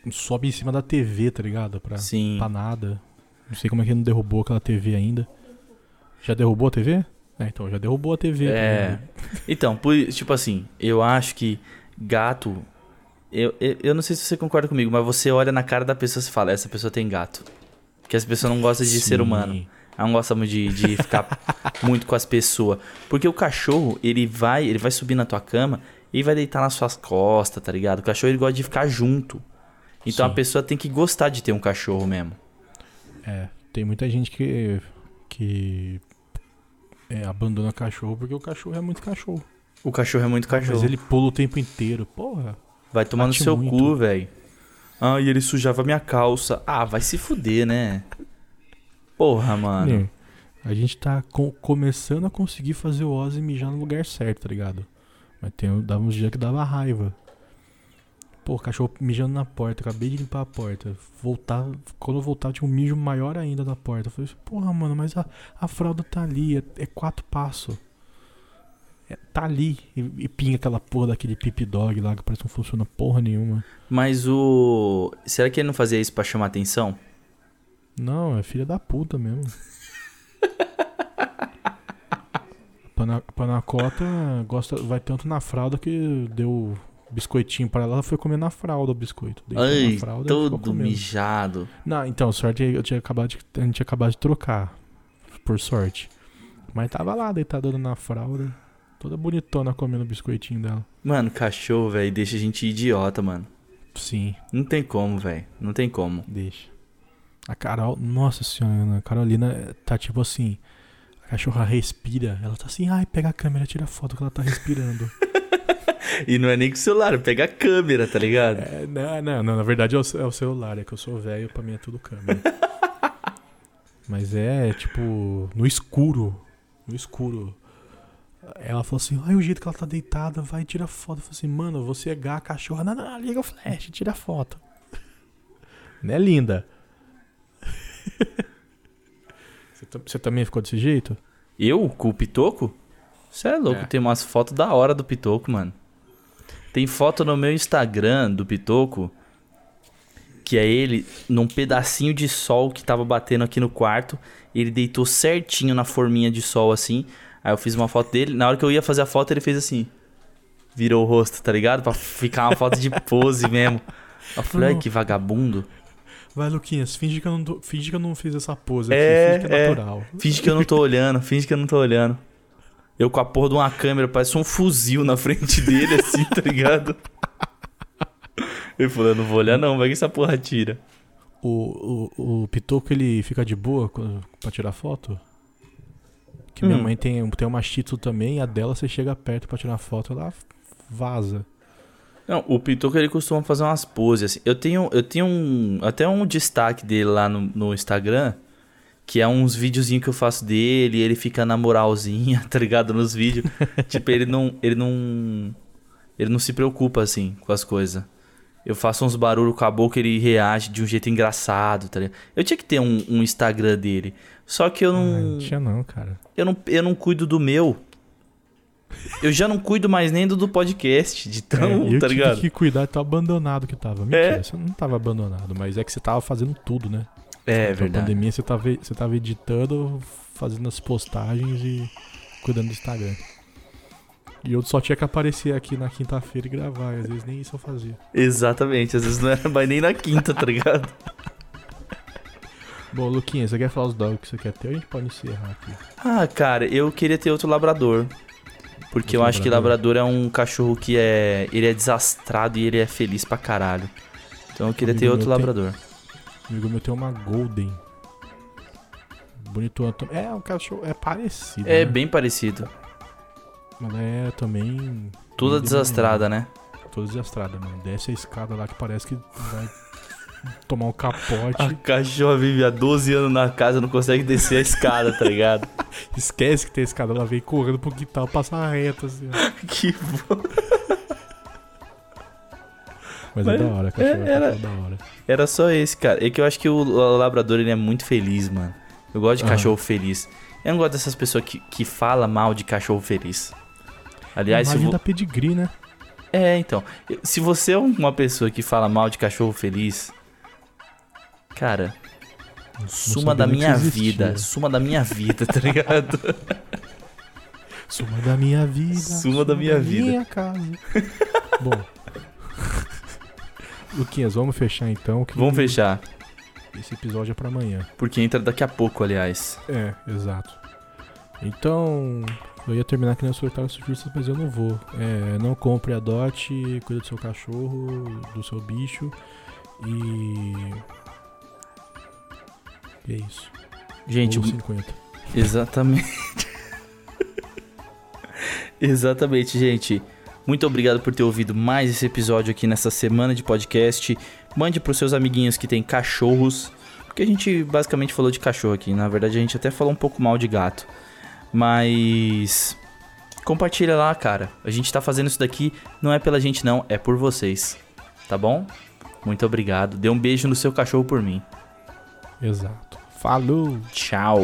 [0.10, 1.82] sobe em cima da TV, tá ligado?
[1.82, 2.38] Pra, Sim.
[2.38, 3.02] pra nada.
[3.50, 5.28] Não sei como é que ele não derrubou aquela TV ainda.
[6.22, 7.06] Já derrubou a TV?
[7.38, 8.48] É, então, já derrubou a TV.
[8.48, 9.00] É.
[9.48, 11.60] Então, por, tipo assim, eu acho que
[11.98, 12.64] gato.
[13.32, 15.96] Eu, eu, eu não sei se você concorda comigo, mas você olha na cara da
[15.96, 17.44] pessoa e fala: essa pessoa tem gato.
[18.12, 19.22] Porque essa pessoa não gosta de ser Sim.
[19.22, 19.66] humano.
[19.98, 21.40] Ela não gosta muito de, de ficar
[21.82, 22.78] muito com as pessoas.
[23.08, 25.80] Porque o cachorro, ele vai, ele vai subir na tua cama
[26.12, 28.00] e vai deitar nas suas costas, tá ligado?
[28.00, 29.42] O cachorro ele gosta de ficar junto.
[30.06, 30.32] Então Sim.
[30.34, 32.34] a pessoa tem que gostar de ter um cachorro mesmo.
[33.26, 34.82] É, tem muita gente que,
[35.30, 36.02] que
[37.10, 39.42] é, abandona cachorro porque o cachorro é muito cachorro.
[39.86, 40.76] O cachorro é muito cachorro.
[40.76, 42.06] Mas ele pula o tempo inteiro.
[42.06, 42.58] Porra.
[42.92, 43.70] Vai tomar no seu muito.
[43.70, 44.28] cu, velho.
[45.02, 46.62] Ah, e ele sujava minha calça.
[46.66, 48.04] Ah, vai se fuder, né?
[49.18, 49.92] Porra, mano.
[50.64, 54.50] A gente tá co- começando a conseguir fazer o Ozzy mijar no lugar certo, tá
[54.50, 54.86] ligado?
[55.42, 57.14] Mas tem, dava uns dias que dava raiva.
[58.46, 60.96] Pô, cachorro mijando na porta, acabei de limpar a porta.
[61.22, 61.66] Voltar,
[62.00, 64.08] quando eu voltava tinha um mijo maior ainda na porta.
[64.08, 65.26] Eu falei assim, porra, mano, mas a,
[65.60, 67.76] a fralda tá ali, é, é quatro passos.
[69.12, 69.78] É, tá ali.
[69.96, 73.22] E, e pinga aquela porra daquele pip dog lá que parece que não funciona porra
[73.22, 73.64] nenhuma.
[73.90, 75.12] Mas o.
[75.26, 76.98] Será que ele não fazia isso pra chamar atenção?
[78.00, 79.44] Não, é filha da puta mesmo.
[82.96, 84.06] Pana- panacota
[84.48, 86.78] gosta, vai tanto na fralda que deu
[87.10, 89.44] biscoitinho para ela, ela foi comer na fralda o biscoito.
[89.48, 91.68] Deitou na Ai, fralda todo mijado.
[91.86, 94.78] Não, então, sorte eu tinha acabado de, a gente tinha acabado de trocar.
[95.44, 96.10] Por sorte.
[96.74, 98.54] Mas tava lá, deitada na fralda.
[99.02, 100.86] Toda bonitona comendo o biscoitinho dela.
[101.04, 103.48] Mano, cachorro, velho, deixa a gente idiota, mano.
[103.96, 105.44] Sim, Não tem como, velho.
[105.60, 106.24] Não tem como.
[106.28, 106.70] deixa.
[107.48, 110.56] A Carol, nossa senhora, a Carolina tá tipo assim.
[111.26, 114.30] A cachorra respira, ela tá assim, ai, pega a câmera, tira a foto que ela
[114.32, 115.10] tá respirando.
[116.28, 118.60] E não é nem com o celular, pega a câmera, tá ligado?
[118.60, 121.18] É, não, não, não, na verdade é o, é o celular, é que eu sou
[121.18, 122.40] velho, pra mim é tudo câmera.
[124.10, 126.40] Mas é, tipo, no escuro.
[126.86, 127.56] No escuro.
[128.56, 131.20] Ela falou assim, ai, o jeito que ela tá deitada, vai tirar foto.
[131.20, 132.84] Eu falei assim, mano, você é gá, cachorra.
[132.84, 134.60] Não, não, liga o flash, tira foto.
[136.02, 136.66] Não é linda?
[139.74, 141.18] Você, você também ficou desse jeito?
[141.58, 142.74] Eu, com o Pitoco?
[143.32, 143.86] Você é louco, É.
[143.86, 145.74] tem umas fotos da hora do Pitoco, mano.
[146.74, 149.12] Tem foto no meu Instagram do Pitoco,
[150.44, 154.18] que é ele num pedacinho de sol que tava batendo aqui no quarto.
[154.54, 157.06] Ele deitou certinho na forminha de sol assim.
[157.44, 158.34] Aí eu fiz uma foto dele.
[158.36, 159.88] Na hora que eu ia fazer a foto, ele fez assim.
[160.76, 161.82] Virou o rosto, tá ligado?
[161.84, 163.82] Pra ficar uma foto de pose mesmo.
[164.38, 165.66] Eu falei, ai, que vagabundo.
[166.34, 169.34] Vai, Luquinhas, finge que eu não, tô- finge que eu não fiz essa pose É,
[169.34, 169.70] aqui, finge que é é.
[169.70, 170.04] natural.
[170.18, 172.18] Finge que eu não tô olhando, finge que eu não tô olhando.
[172.98, 176.40] Eu com a porra de uma câmera, parece um fuzil na frente dele, assim, tá
[176.42, 176.96] ligado?
[178.80, 180.80] Ele falou, eu não vou olhar não, vai que essa porra tira.
[181.42, 183.90] O, o, o Pitoco, ele fica de boa
[184.40, 185.20] pra tirar foto?
[186.54, 186.84] Que minha Hum.
[186.84, 189.78] mãe tem, tem uma Shih Tzu também, e a dela você chega perto pra tirar
[189.78, 190.34] foto, ela
[190.90, 191.46] vaza.
[192.28, 194.40] Não, o Pitoco ele costuma fazer umas poses assim.
[194.46, 198.34] Eu tenho, eu tenho um, até um destaque dele lá no, no Instagram,
[199.06, 202.94] que é uns videozinhos que eu faço dele, ele fica na moralzinha, tá ligado?
[202.94, 203.46] Nos vídeos.
[203.90, 205.54] tipo, ele não, ele não,
[206.18, 208.04] ele não se preocupa assim com as coisas.
[208.66, 212.16] Eu faço uns barulhos com a boca, ele reage de um jeito engraçado, tá ligado?
[212.36, 214.14] Eu tinha que ter um, um Instagram dele.
[214.46, 216.20] Só que eu Ah, não, não tinha não, cara.
[216.38, 217.78] eu não, eu não cuido do meu.
[219.24, 222.20] Eu já não cuido mais nem do do podcast, de tão, É, eu tá tive
[222.22, 222.42] ligado?
[222.42, 224.02] que cuidar, tão abandonado que tava.
[224.04, 224.44] Mentira, É.
[224.44, 227.06] você não tava abandonado, mas é que você tava fazendo tudo, né?
[227.48, 228.06] É Na verdade.
[228.06, 230.00] pandemia você tava, você tava editando,
[230.36, 231.90] fazendo as postagens e
[232.44, 233.14] cuidando do Instagram.
[234.44, 237.40] E eu só tinha que aparecer aqui na quinta-feira e gravar, e às vezes nem
[237.42, 237.98] isso eu fazia.
[238.14, 240.88] Exatamente, às vezes não era mais nem na quinta, tá ligado?
[242.94, 245.06] Bom, Luquinha, você quer falar os dogs que você quer ter ou a gente pode
[245.06, 245.72] encerrar aqui?
[246.04, 248.06] Ah, cara, eu queria ter outro labrador.
[248.92, 251.48] Porque eu Outro acho que labrador é um cachorro que é.
[251.54, 253.90] Ele é desastrado e ele é feliz pra caralho.
[254.54, 255.74] Então eu queria ter Amigo outro meu tem- labrador.
[256.50, 257.72] Amigo meu tem uma Golden.
[259.98, 260.18] Também.
[260.26, 260.82] É, um cachorro.
[260.86, 261.70] É parecido.
[261.70, 261.86] É né?
[261.86, 262.68] bem parecido.
[263.82, 265.12] Mas ela é também.
[265.38, 266.48] Toda bem desastrada, né?
[266.92, 267.82] Toda desastrada, mano.
[267.84, 269.70] Desce a escada lá que parece que vai
[270.68, 271.56] tomar um capote.
[271.62, 275.68] A cachorra vive há 12 anos na casa, não consegue descer a escada, tá ligado?
[276.18, 279.30] Esquece que tem escada, ela vem correndo pro quintal, passa reto assim.
[279.34, 279.52] ó.
[279.68, 280.42] que bom.
[283.34, 284.24] Mas, Mas é da hora, cachorro.
[284.28, 284.98] é- era- é da hora.
[285.28, 286.26] Era só esse, cara.
[286.26, 286.84] É que eu acho que o,
[287.18, 288.74] labrador ele é muito feliz, mano.
[289.14, 290.28] Eu gosto de cachorro feliz.
[290.66, 293.54] Eu não gosto dessas pessoas que, que falam mal de cachorro feliz.
[294.36, 294.92] Aliás, se Imagem vo...
[294.92, 295.70] da pedigree, né?
[296.32, 296.84] É, então.
[297.24, 300.12] Se você é uma pessoa que fala mal de cachorro feliz,
[301.56, 301.94] cara,
[302.88, 304.38] suma da minha vida.
[304.38, 306.20] Suma da minha vida, tá ligado?
[307.88, 309.00] Suma da minha vida.
[309.00, 310.06] Suma da minha vida.
[310.06, 310.72] minha casa.
[311.60, 311.84] Bom.
[313.94, 315.26] Luquinhas, vamos fechar então.
[315.26, 316.00] Que Vamos fechar.
[316.80, 317.86] Esse episódio é pra amanhã.
[317.98, 319.60] Porque entra daqui a pouco, aliás.
[319.68, 320.58] É, exato.
[321.42, 322.24] Então,
[322.68, 324.80] eu ia terminar aqui nas solitárias justas, mas eu não vou.
[325.00, 329.12] É, não compre, adote, cuida do seu cachorro, do seu bicho
[329.86, 330.54] e.
[333.08, 333.50] E é isso.
[334.08, 334.86] Gente, Ou 50.
[335.36, 336.08] Exatamente.
[338.80, 340.02] Exatamente, gente.
[340.46, 344.18] Muito obrigado por ter ouvido mais esse episódio aqui nessa semana de podcast.
[344.56, 346.72] Mande pros seus amiguinhos que tem cachorros.
[347.06, 348.94] Porque a gente basicamente falou de cachorro aqui.
[348.94, 350.88] Na verdade, a gente até falou um pouco mal de gato.
[351.54, 352.78] Mas.
[353.44, 354.50] Compartilha lá, cara.
[354.64, 356.86] A gente tá fazendo isso daqui não é pela gente, não.
[356.88, 357.78] É por vocês.
[358.28, 358.66] Tá bom?
[359.26, 359.98] Muito obrigado.
[359.98, 361.42] Dê um beijo no seu cachorro por mim.
[362.42, 362.98] Exato.
[363.18, 363.80] Falou!
[363.92, 364.40] Tchau.